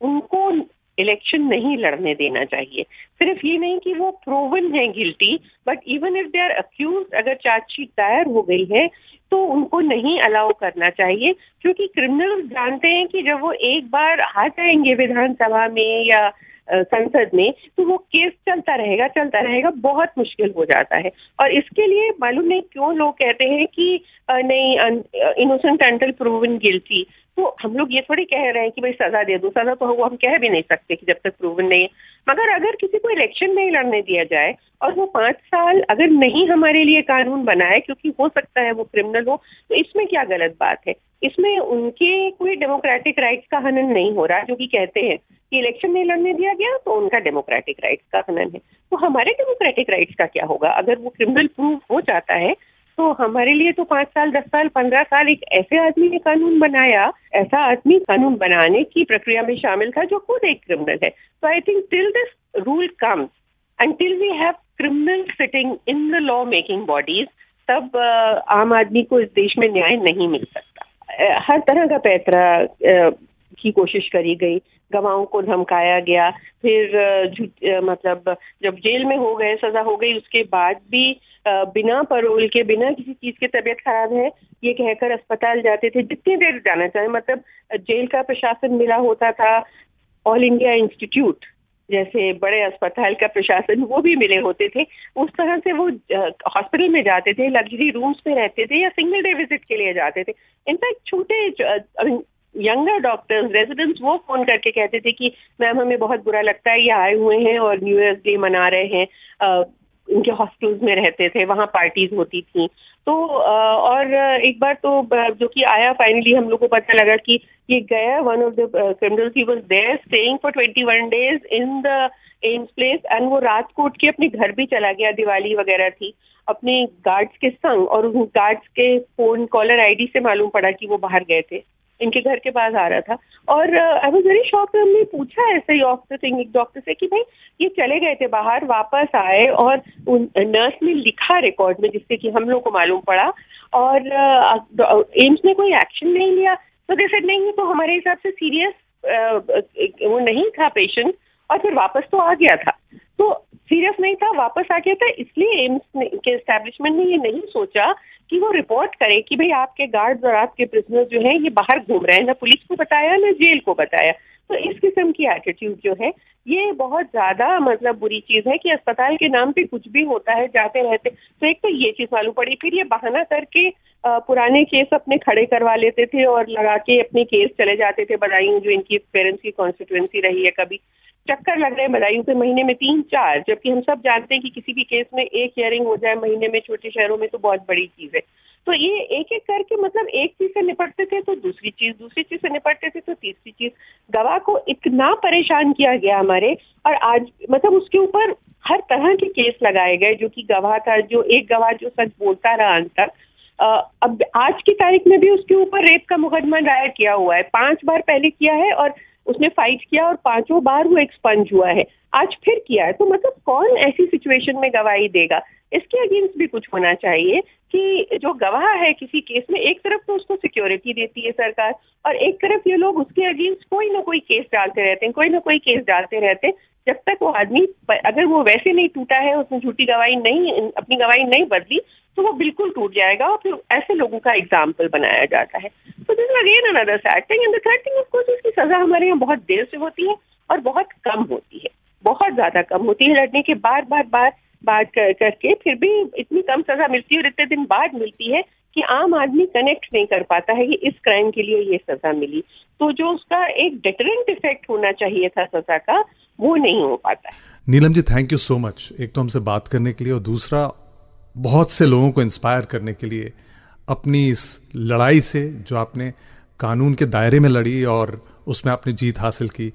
उनको 0.00 0.50
इलेक्शन 0.98 1.42
नहीं 1.42 1.76
लड़ने 1.76 2.14
देना 2.14 2.44
चाहिए। 2.44 2.84
सिर्फ़ 3.20 3.46
ये 3.46 3.58
नहीं 3.58 3.78
कि 3.78 3.94
वो 3.94 4.10
प्रोवन 4.24 4.72
है 4.74 4.86
guilty 4.92 5.34
but 5.68 5.80
even 5.88 6.16
if 6.16 6.26
they 6.28 6.40
are 6.40 6.50
accused 6.58 7.14
अगर 7.16 7.34
चार्जशीट 7.44 7.88
दायर 7.98 8.26
हो 8.26 8.42
गई 8.42 8.64
है 8.72 8.86
तो 9.32 9.44
उनको 9.44 9.80
नहीं 9.80 10.18
अलाउ 10.20 10.52
करना 10.60 10.88
चाहिए, 10.90 11.32
क्योंकि 11.62 11.86
क्रिमिनल 11.94 12.42
जानते 12.48 12.88
हैं 12.88 13.06
कि 13.08 13.22
जब 13.22 13.40
वो 13.40 13.52
एक 13.52 13.90
बार 13.90 14.20
आ 14.20 14.46
जाएँगे 14.48 14.94
विधानसभा 14.96 15.66
में 15.68 16.04
या 16.06 16.28
संसद 16.68 17.30
में 17.34 17.52
तो 17.76 17.84
वो 17.86 17.96
केस 17.96 18.32
चलता 18.48 18.74
रहेगा 18.76 19.06
चलता 19.08 19.40
रहेगा, 19.40 19.70
बहुत 19.76 20.08
मुश्किल 20.18 20.52
हो 20.56 20.64
जाता 20.64 20.96
है। 20.96 21.10
और 21.40 21.52
इसके 21.52 21.86
लिए 21.86 22.10
मालूम 22.20 22.44
नहीं 22.44 22.62
क्यों 22.62 22.94
लोग 22.96 23.14
कहते 23.14 23.44
हैं 23.44 23.66
कि 23.66 24.00
नहीं 24.30 25.00
इनोसेंट 25.42 25.82
अंटल 25.82 26.10
प्रूवन 26.18 26.58
गिल्टी 26.58 27.06
तो 27.38 27.54
हम 27.62 27.76
लोग 27.76 27.94
ये 27.94 28.00
थोड़ी 28.00 28.24
कह 28.24 28.50
रहे 28.50 28.62
हैं 28.62 28.70
कि 28.72 28.80
भाई 28.80 28.92
सजा 28.92 29.22
दे 29.22 29.36
दो, 29.38 29.48
सजा 29.50 29.74
तो 29.74 30.04
हम 30.04 30.16
कह 30.16 30.36
भी 30.38 30.48
नहीं 30.48 30.62
सकते 30.62 30.94
कि 30.96 31.06
जब 31.06 31.16
तक 31.24 31.36
प्रूवन 31.38 31.66
नहीं 31.66 31.88
मगर 32.28 32.54
अगर 32.54 32.76
किसी 32.76 32.98
को 32.98 33.10
इलेक्शन 33.10 33.50
नहीं 33.50 33.70
लड़ने 33.70 34.00
दिया 34.02 34.24
जाए, 34.24 34.54
और 34.82 34.92
वो 34.94 35.06
पाँच 35.06 35.36
साल 35.36 35.80
अगर 35.90 36.10
नहीं 36.10 36.46
हमारे 36.48 36.84
लिए 36.84 37.02
कानून 37.04 37.44
बनाए, 37.44 37.78
क्योंकि 37.80 38.12
हो 38.20 38.28
सकता 38.28 38.60
है 38.60 38.72
वो 38.72 38.84
क्रिमिनल 38.84 39.24
हो 39.28 39.36
तो 39.70 39.74
इसमें 39.74 40.06
क्या 40.06 40.24
गलत 40.26 40.56
बात 40.60 40.80
है? 40.88 40.94
इसमें 41.22 41.58
उनके 41.58 42.30
कोई 42.30 42.54
डेमोक्रेटिक 42.56 43.18
राइट्स 43.18 43.46
का 43.50 43.58
हनन 43.58 43.92
नहीं 43.92 44.12
हो 44.14 44.26
रहा, 44.26 44.40
जो 44.40 44.54
कि 44.54 44.66
कहते 44.66 45.00
हैं 45.00 45.16
कि 45.16 45.58
इलेक्शन 45.58 45.90
नहीं 45.90 46.04
लड़ने 46.04 46.32
दिया 46.32 46.52
गया 46.54 46.76
तो 46.76 46.94
उनका 46.94 47.18
डेमोक्रेटिक 47.18 47.76
राइट्स 47.84 48.04
का 48.12 48.22
हनन 48.28 48.50
है। 48.54 48.58
तो 48.92 48.96
हमारे 48.96 49.32
डेमोक्रेटिक 49.32 49.90
राइट्स 49.90 50.14
का 50.14 50.26
क्या 50.26 50.44
होगा? 50.46 50.70
अगर 50.72 50.98
वो 50.98 51.10
क्रिमिनल 51.10 51.46
प्रूव 51.46 51.80
हो 51.90 52.00
जाता 52.02 52.34
है 52.36 52.54
तो 52.98 53.12
हमारे 53.12 53.52
लिए 53.54 53.72
तो 53.72 53.84
पाँच 53.84 54.08
साल, 54.08 54.30
दस 54.30 54.44
साल, 54.44 54.68
पंद्रह 54.68 55.02
साल 55.02 55.28
एक 55.28 55.44
ऐसे 55.52 55.78
आदमी 55.86 56.08
ने 56.08 56.18
कानून 56.18 56.58
बनाया, 56.58 57.12
ऐसा 57.34 57.58
आदमी 57.70 57.98
कानून 57.98 58.36
बनाने 58.36 58.82
की 58.84 59.04
प्रक्रिया 59.04 59.42
में 59.42 59.56
शामिल 59.56 59.90
था 59.90 60.04
जो 60.04 60.18
खुद 60.18 60.44
एक 60.44 60.60
क्रिमिनल 60.66 60.98
है। 61.04 61.10
तो 61.10 61.48
I 61.48 61.60
think 61.60 61.84
till 61.90 62.10
this 62.10 62.62
rule 62.66 62.86
comes 62.86 63.28
until 63.78 64.12
we 64.20 64.28
have 64.36 64.56
criminals 64.80 65.28
sitting 65.38 65.68
in 65.86 65.98
the 66.10 66.20
law 66.20 66.44
making 66.44 66.80
bodies, 66.86 67.26
तब 67.68 67.96
आम 68.48 68.72
आदमी 68.72 69.02
को 69.02 69.20
इस 69.20 69.28
देश 69.28 69.54
में 69.58 69.68
न्याय 69.72 69.96
नहीं 69.96 70.28
मिल 70.28 70.44
सकता। 70.44 70.84
हर 71.38 71.58
तरह 71.58 71.86
का 71.86 71.98
पैतरा 71.98 72.66
की 73.58 73.70
कोशिश 73.70 74.08
करी 74.08 74.34
गई। 74.34 74.58
गवाहों 74.90 75.24
को 75.26 75.42
धमकाया 75.42 75.98
गया। 76.00 76.30
फिर 76.62 77.80
मतलब 77.84 78.36
जब 78.62 78.76
जेल 78.78 79.04
में 79.04 79.16
हो 79.16 79.34
गए, 79.36 79.54
सजा 79.56 79.80
हो 79.80 79.96
गई, 79.96 80.12
उसके 80.14 80.42
बाद 80.44 80.76
भी 80.90 81.20
बिना 81.46 82.02
परोल 82.04 82.46
के, 82.48 82.62
बिना 82.64 82.90
किसी 82.92 83.12
चीज़ 83.12 83.34
की 83.40 83.46
तबीयत 83.48 83.80
खराब 83.80 84.12
है, 84.12 84.30
ये 84.64 84.72
कहकर 84.74 85.10
अस्पताल 85.10 85.60
जाते 85.62 85.90
थे 85.90 86.02
जितनी 86.04 86.36
देर 86.36 86.58
जाना 86.60 86.88
चाहे। 86.88 87.08
मतलब 87.08 87.42
जेल 87.76 88.06
का 88.06 88.22
प्रशासन 88.22 88.74
मिला 88.74 88.96
होता 88.98 89.30
था 89.32 89.62
ऑल 90.26 90.44
इंडिया 90.44 90.72
इंस्टीट्यूट 90.74 91.44
जैसे 91.88 92.32
बड़े 92.34 92.60
अस्पताल 92.62 93.14
का 93.14 93.26
प्रशासन, 93.26 93.82
वो 93.82 94.00
भी 94.02 94.14
मिले 94.16 94.36
होते 94.38 94.68
थे। 94.68 94.82
उस 95.16 95.30
तरह 95.30 95.58
से 95.58 95.72
वो 95.72 95.86
हॉस्पिटल 96.48 96.88
में 96.88 97.02
जाते 97.04 97.32
थे 97.34 97.48
लग्जरी 97.50 97.88
रूम्स 97.90 98.16
में 98.26 98.34
रहते 98.34 98.66
थे 98.66 98.82
या 98.82 98.88
सिंगल 98.90 99.22
डे 99.22 99.32
विज़िट 99.34 99.64
के 99.64 99.76
लिए 99.76 99.92
जाते 99.94 100.24
थे। 100.24 100.32
इनफैक्ट 100.66 101.06
छोटे 101.06 101.48
यंगर 102.58 102.98
डॉक्टर्स 102.98 103.52
रेजिडेंट्स 103.52 104.00
वो 104.02 104.16
फ़ोन 104.16 104.44
करके 104.44 104.70
कहते 104.70 105.00
थे 105.00 105.12
कि, 105.12 105.32
मैम, 105.60 105.80
हमें 105.80 105.98
बहुत 105.98 106.24
बुरा 106.24 106.40
लगता 106.40 106.70
है, 106.70 106.82
ये 106.82 106.90
आए 106.90 107.14
हुए 107.14 107.38
हैं 107.38 107.58
और 107.58 107.82
न्यू 107.82 107.98
ईयर्स 107.98 108.18
डे 108.18 108.36
मना 108.36 108.68
रहे 108.68 108.86
हैं। 108.86 109.06
उनके 110.08 110.30
हॉस्टल्स 110.30 110.82
में 110.82 110.94
रहते 110.96 111.28
थे, 111.28 111.44
वहाँ 111.44 111.66
पार्टीज़ 111.66 112.14
होती 112.14 112.40
थी। 112.42 112.66
तो 113.06 113.26
और 113.26 114.14
एक 114.44 114.58
बार 114.60 114.74
तो 114.74 114.90
जो 115.14 115.48
कि 115.48 115.62
आया 115.62 115.92
फाइनली 115.92 116.32
हम 116.34 116.48
लोग 116.48 116.60
को 116.60 116.68
पता 116.68 116.94
लगा 116.94 117.16
कि 117.16 117.40
ये 117.70 117.80
गया 117.80 118.18
one 118.20 118.42
of 118.42 118.54
the 118.54 118.70
criminals 118.76 119.32
he 119.36 119.42
was 119.44 119.58
there 119.58 119.96
staying 119.96 120.38
for 120.38 120.52
21 120.52 121.08
days 121.08 121.46
in 121.52 121.80
the 121.80 122.10
AIIMS 122.44 122.68
place 122.76 123.00
and 123.12 123.28
वो 123.28 123.38
रात 123.38 123.68
को 123.76 123.84
उठ 123.84 123.96
के 123.96 124.08
अपने 124.08 124.28
घर 124.28 124.52
भी 124.52 124.66
चला 124.66 124.92
गया, 124.92 125.12
दिवाली 125.12 125.54
वगैरह 125.54 125.90
थी। 125.90 126.12
अपने 126.48 126.84
गार्ड्स 127.04 127.36
के 127.36 127.50
संग 127.50 127.88
और 127.88 128.06
उन 128.06 128.24
गार्ड्स 128.24 128.68
के 128.68 128.98
फ़ोन 128.98 129.46
कॉलर 129.46 129.80
आईडी 129.80 130.06
से 130.12 130.20
मालूम 130.20 130.50
पड़ा 130.50 130.70
कि 130.70 130.86
वो 130.86 130.98
बाहर 130.98 131.24
गए 131.24 131.42
थे। 131.52 131.62
इनके 132.00 132.20
घर 132.20 132.38
के 132.38 132.50
पास 132.50 132.74
आ 132.74 132.86
रहा 132.88 133.00
था। 133.00 133.16
और 133.48 133.76
आई 133.78 134.10
वॉज़ 134.10 134.26
वेरी 134.28 134.42
शॉक 134.48 134.76
हमने 134.76 135.02
पूछा 135.04 135.50
ऐसे 135.56 135.72
ही 135.72 135.80
ऑफ़ 135.82 136.14
द 136.14 136.18
थिंग 136.22 136.40
एक 136.40 136.52
डॉक्टर 136.52 136.80
से 136.80 136.94
कि 136.94 137.06
भाई, 137.06 137.22
ये 137.60 137.68
चले 137.68 137.98
गए 138.00 138.14
थे 138.14 138.26
बाहर, 138.26 138.64
वापस 138.64 139.16
आए 139.16 139.46
और 139.46 139.80
उन 140.08 140.28
नर्स 140.38 140.74
ने 140.82 140.94
लिखा 140.94 141.38
रिकॉर्ड 141.38 141.76
में 141.80 141.90
जिससे 141.90 142.16
कि 142.16 142.30
हम 142.30 142.48
लोग 142.48 142.62
को 142.62 142.70
मालूम 142.70 143.00
पड़ा। 143.00 143.32
और 143.74 143.96
एम्स 145.24 145.40
ने 145.44 145.54
कोई 145.54 145.72
एक्शन 145.74 146.08
नहीं 146.08 146.32
लिया। 146.32 146.54
तो 146.88 146.94
जैसे 146.94 147.20
नहीं 147.20 147.52
तो 147.52 147.64
हमारे 147.64 147.94
हिसाब 147.94 148.18
से 148.22 148.30
सीरियस 148.30 148.72
वो 150.02 150.18
नहीं 150.18 150.44
था 150.50 150.68
पेशेंट 150.68 151.14
और 151.50 151.58
फिर 151.58 151.74
वापस 151.74 152.08
तो 152.12 152.18
आ 152.18 152.32
गया 152.34 152.56
था। 152.56 152.76
तो 153.18 153.32
सीरियस 153.70 153.94
नहीं 154.00 154.14
था, 154.14 154.30
वापस 154.36 154.66
आ 154.72 154.78
गया 154.78 154.94
था, 154.94 155.08
इसलिए 155.08 155.64
एम्स 155.64 155.80
के 155.96 156.30
एस्टेब्लिशमेंट 156.30 156.96
ने 156.96 157.04
ये 157.04 157.16
नहीं 157.18 157.40
सोचा 157.48 157.92
कि 158.30 158.38
वो 158.38 158.50
रिपोर्ट 158.52 158.94
करे 158.94 159.20
कि 159.22 159.36
भाई 159.36 159.50
आपके 159.56 159.86
गार्ड्स 159.88 160.24
और 160.24 160.34
आपके 160.34 160.64
प्रिजनर 160.66 161.04
जो 161.04 161.20
हैं, 161.20 161.34
ये 161.34 161.50
बाहर 161.50 161.78
घूम 161.80 162.04
रहे 162.04 162.16
हैं। 162.16 162.26
ना 162.26 162.32
पुलिस 162.34 162.64
को 162.64 162.74
बताया, 162.76 163.16
ना 163.16 163.30
जेल 163.34 163.60
को 163.66 163.74
बताया। 163.74 164.12
तो 164.50 164.54
इस 164.70 164.78
किस्म 164.80 165.10
की 165.12 165.24
एटीट्यूड 165.26 165.76
जो 165.84 165.94
है, 166.00 166.08
ये 166.46 166.70
बहुत 166.74 167.06
ज़्यादा 167.06 167.58
मतलब 167.60 167.98
बुरी 167.98 168.20
चीज़ 168.20 168.48
है 168.48 168.56
कि 168.58 168.70
अस्पताल 168.70 169.16
के 169.16 169.28
नाम 169.28 169.52
पे 169.52 169.64
कुछ 169.64 169.88
भी 169.88 170.04
होता 170.04 170.34
है, 170.34 170.46
जाते 170.48 170.82
रहते। 170.82 171.10
तो 171.10 171.46
एक 171.46 171.58
तो 171.62 171.68
ये 171.68 171.90
चीज़ 171.92 172.08
मालूम 172.12 172.32
पड़ी, 172.32 172.54
फिर 172.62 172.74
ये 172.74 172.84
बहाना 172.86 173.22
करके 173.24 173.68
पुराने 174.04 174.62
केस 174.64 174.88
अपने 174.92 175.16
खड़े 175.18 175.44
करवा 175.46 175.74
लेते 175.76 176.06
थे 176.06 176.24
और 176.26 176.48
लगा 176.48 176.76
के 176.78 176.98
अपने 177.00 177.24
केस 177.24 177.50
चले 177.58 177.74
जाते 177.76 178.04
थे 178.04 178.16
बदायूं 178.16 178.58
जो 178.60 178.70
इनकी 178.70 178.98
पेरेंट्स 179.12 179.42
की 179.42 179.50
कॉन्स्टिट्युएंसी 179.50 180.20
रही 180.20 180.44
है 180.44 180.50
कभी। 180.50 180.80
चक्कर 181.30 181.58
लग 181.58 181.72
रहे 181.72 181.82
हैं 181.82 181.92
बदायूं 181.92 182.22
के 182.22 182.34
महीने 182.34 182.62
में 182.64 182.74
तीन 182.76 183.00
चार, 183.12 183.38
जबकि 183.48 183.70
हम 183.70 183.80
सब 183.82 184.00
जानते 184.00 184.34
हैं 184.34 184.42
कि 184.42 184.50
किसी 184.50 184.72
भी 184.72 184.84
केस 184.84 185.06
में 185.14 185.24
एक 185.24 185.52
हियरिंग 185.58 185.86
हो 185.86 185.96
जाए 185.96 186.14
महीने 186.16 186.48
में 186.48 186.60
छोटे 186.60 186.90
शहरों 186.90 187.18
में 187.18 187.28
तो 187.28 187.38
बहुत 187.38 187.60
बड़ी 187.68 187.86
चीज़ 187.86 188.16
है। 188.16 188.22
तो 188.66 188.72
ये 188.74 188.98
एक 189.18 189.32
एक 189.32 189.42
करके 189.42 189.76
मतलब 189.76 190.08
एक 190.14 190.32
चीज़ 190.32 190.50
से 190.50 190.62
निपटते 190.62 191.04
थे 191.04 191.20
तो 191.20 191.34
दूसरी 191.36 191.70
चीज़ 191.70 191.94
दूसरी 191.98 192.22
चीज़ 192.22 192.40
से 192.40 192.48
निपटते 192.48 192.88
थे 192.88 193.00
तो 193.00 193.14
तीसरी 193.14 193.50
चीज़। 193.52 193.72
गवाह 194.10 194.38
को 194.40 194.58
इतना 194.68 195.12
परेशान 195.22 195.72
किया 195.72 195.96
गया 195.96 196.18
हमारे 196.18 196.56
और 196.86 196.94
आज 196.94 197.26
मतलब 197.50 197.74
उसके 197.74 197.98
ऊपर 197.98 198.34
हर 198.64 198.80
तरह 198.90 199.14
के 199.14 199.26
केस 199.30 199.54
लगाए 199.62 199.96
गए 199.96 200.14
जो 200.14 200.28
कि 200.28 200.42
गवाह 200.50 200.78
था, 200.78 200.98
जो 200.98 201.22
एक 201.22 201.46
गवाह 201.48 201.72
जो 201.72 201.88
सच 201.90 202.12
बोलता 202.18 202.54
रहा 202.54 202.76
अंत 202.76 202.90
तक। 202.98 203.12
अब 204.02 204.22
आज 204.36 204.62
की 204.62 204.72
तारीख 204.74 205.06
में 205.06 205.18
भी 205.20 205.30
उसके 205.30 205.54
ऊपर 205.54 205.84
रेप 205.84 206.04
का 206.08 206.16
मुकदमा 206.16 206.60
दायर 206.62 206.88
किया 206.88 207.12
हुआ 207.14 207.36
है। 207.36 207.42
पाँच 207.52 207.84
बार 207.84 208.00
पहले 208.02 208.30
किया 208.30 208.54
है 208.54 208.72
और 208.72 208.94
उसने 209.28 209.48
फाइट 209.48 209.82
किया 209.90 210.06
और 210.06 210.16
पाँचों 210.24 210.62
बार 210.64 210.88
वो 210.88 210.98
एक्सपंज 210.98 211.50
हुआ 211.52 211.68
है। 211.70 211.84
आज 212.14 212.36
फिर 212.44 212.62
किया 212.66 212.84
है 212.86 212.92
तो 212.92 213.06
मतलब 213.06 213.34
कौन 213.46 213.76
ऐसी 213.78 214.06
सिचुएशन 214.06 214.58
में 214.58 214.70
गवाही 214.70 215.08
देगा? 215.08 215.40
इसके 215.72 216.02
अगेंस्ट 216.02 216.38
भी 216.38 216.46
कुछ 216.46 216.66
होना 216.74 216.92
चाहिए 216.94 217.40
कि 217.72 218.18
जो 218.22 218.32
गवाह 218.34 218.70
है 218.74 218.92
किसी 218.92 219.20
केस 219.20 219.44
में, 219.50 219.58
एक 219.60 219.80
तरफ़ 219.80 220.00
तो 220.06 220.14
उसको 220.14 220.36
सिक्योरिटी 220.36 220.92
देती 220.92 221.20
है 221.20 221.32
सरकार 221.32 221.74
और 222.04 222.16
एक 222.16 222.36
तरफ़ 222.36 222.68
ये 222.68 222.76
लोग 222.76 222.98
उसके 222.98 223.24
अगेंस्ट 223.24 223.68
कोई 223.70 223.90
ना 223.90 224.00
कोई 224.00 224.18
केस 224.20 224.44
डालते 224.52 224.84
रहते 224.84 225.06
हैं, 225.06 225.12
कोई 225.12 225.28
ना 225.28 225.38
कोई 225.38 225.58
केस 225.58 225.82
डालते 225.86 226.20
रहते 226.20 226.46
हैं। 226.46 226.54
जब 226.86 227.00
तक 227.06 227.18
वो 227.22 227.28
आदमी 227.30 227.66
अगर 227.90 228.24
वो 228.24 228.42
वैसे 228.42 228.72
नहीं 228.72 228.88
टूटा 228.88 229.16
है, 229.16 229.34
उसने 229.36 229.58
झूठी 229.58 229.84
गवाही 229.84 230.16
नहीं, 230.16 230.70
अपनी 230.72 230.96
गवाही 230.96 231.24
नहीं 231.24 231.44
बदली 231.44 231.80
तो 232.18 232.22
वो 232.22 232.32
बिल्कुल 232.34 232.70
टूट 232.74 232.94
जाएगा 232.94 233.26
और 233.26 233.36
फिर 233.42 233.52
ऐसे 233.72 233.94
लोगों 233.94 234.18
का 234.18 234.32
एग्ज़ाम्पल 234.34 234.88
बनाया 234.92 235.24
जाता 235.32 235.58
है। 235.58 235.68
तो 236.06 236.14
this 236.14 236.30
again 236.38 236.68
another 236.68 236.96
sad 236.98 237.24
thing 237.24 237.42
and 237.42 237.54
the 237.54 237.60
third 237.66 237.80
thing 237.80 237.98
of 237.98 238.06
course 238.12 238.28
उसकी 238.28 238.50
सजा 238.52 238.78
हमारे 238.78 239.06
यहाँ 239.06 239.18
बहुत 239.18 239.38
देर 239.48 239.64
से 239.70 239.76
होती 239.78 240.08
है 240.08 240.14
और 240.50 240.60
बहुत 240.62 240.88
कम 241.04 241.22
होती 241.30 241.58
है। 241.58 241.70
बहुत 242.04 242.34
ज़्यादा 242.34 242.62
कम 242.64 242.86
होती 242.86 243.04
है। 243.04 243.14
लड़ने 243.14 243.42
के 243.42 243.54
बार 243.66 243.84
बार 243.84 244.06
बार 244.12 244.32
बात 244.64 244.90
कर 244.94 245.12
करके 245.14 245.54
फिर 245.56 245.74
भी 245.76 245.90
इतनी 246.18 246.42
कम 246.42 246.62
सजा 246.64 246.88
मिलती 246.88 247.14
है 247.14 247.20
और 247.20 247.26
इतने 247.26 247.46
दिन 247.46 247.64
बाद 247.66 247.94
मिलती 247.94 248.32
है 248.32 248.42
कि 248.76 248.82
आम 248.90 249.14
आदमी 249.16 249.46
कनेक्ट 249.54 249.86
नहीं 249.94 250.06
कर 250.06 250.22
पाता 250.30 250.52
है 250.54 250.66
कि 250.66 250.80
इस 250.88 250.94
क्राइम 251.04 251.30
के 251.30 251.42
लिए 251.42 251.60
ये 251.70 251.78
सजा 251.80 252.12
मिली। 252.14 252.42
तो 252.80 252.90
जो 252.94 253.12
उसका 253.12 253.44
एक 253.66 253.78
डेटरेंट 253.84 254.30
इफ़ेक्ट 254.30 254.68
होना 254.70 254.92
चाहिए 254.94 255.28
था 255.28 255.44
सजा 255.46 255.78
का, 255.78 256.00
वो 256.38 256.56
नहीं 256.56 256.82
हो 256.82 256.96
पाता 257.04 257.30
Neelam 257.66 257.92
ji 257.92 258.02
thank 258.10 258.32
you 258.32 258.38
so 258.40 258.58
much 258.58 258.88
एक 259.00 259.14
तो 259.14 259.20
हमसे 259.20 259.40
बात 259.46 259.68
करने 259.68 259.92
के 259.92 260.04
लिए 260.04 260.12
और 260.12 260.20
दूसरा 260.24 260.66
बहुत 261.38 261.70
से 261.70 261.86
लोगों 261.86 262.10
को 262.10 262.22
इंस्पायर 262.22 262.62
करने 262.62 262.92
के 262.92 263.06
लिए 263.06 263.32
अपनी 263.88 264.28
इस 264.28 264.60
लड़ाई 264.76 265.20
से 265.20 265.48
जो 265.48 265.76
आपने 265.76 266.10
कानून 266.60 266.94
के 266.94 267.06
दायरे 267.06 267.40
में 267.40 267.48
लड़ी 267.48 267.84
और 267.84 268.24
उसमें 268.46 268.72
आपने 268.72 268.92
जीत 268.92 269.20
हासिल 269.20 269.48
की 269.48 269.72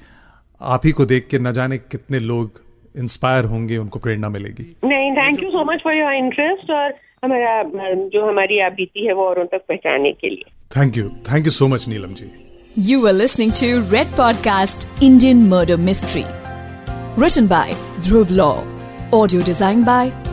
आप 0.62 0.82
ही 0.86 0.92
को 0.92 1.06
देख 1.06 1.28
के 1.28 1.40
न 1.40 1.52
जाने 1.52 1.78
कितने 1.78 2.20
लोग 2.20 2.62
इंस्पायर 2.98 3.46
होंगे 3.46 3.78
उनको 3.78 4.00
प्रेरणा 4.00 4.30
मिलेगी। 4.30 4.76
नहीं 4.84 5.12
thank 5.12 5.44
you 5.44 5.50
so 5.50 5.74
much 5.74 5.82
for 5.84 5.94
your 5.94 6.14
interest 6.14 6.72
और 6.72 6.94
हमारा 7.24 7.64
जो 7.94 8.30
हमारी 8.30 8.60
आप 8.60 8.72
बीती 8.72 9.06
है 9.06 9.14
वो 9.14 9.28
औरों 9.28 9.46
तक 9.46 9.66
पहुँचाने 9.68 10.12
के 10.12 10.30
लिए। 10.30 10.52
Thank 10.78 10.98
you 10.98 11.10
thank 11.32 11.46
you 11.46 11.52
so 11.52 11.68
much 11.68 11.88
Neelam 11.88 12.14
ji 12.14 12.32
you 12.78 13.08
are 13.08 13.14
listening 13.14 13.52
to 13.52 13.92
red 13.92 14.08
podcast 14.08 15.04
Indian 15.04 15.48
murder 15.48 15.78
mystery 15.78 16.24
Written 17.20 17.48
by 17.50 17.74
Dhruv 18.02 18.32
Law. 18.38 18.54
Audio 19.14 19.42
designed 19.42 19.86
by 19.86 20.33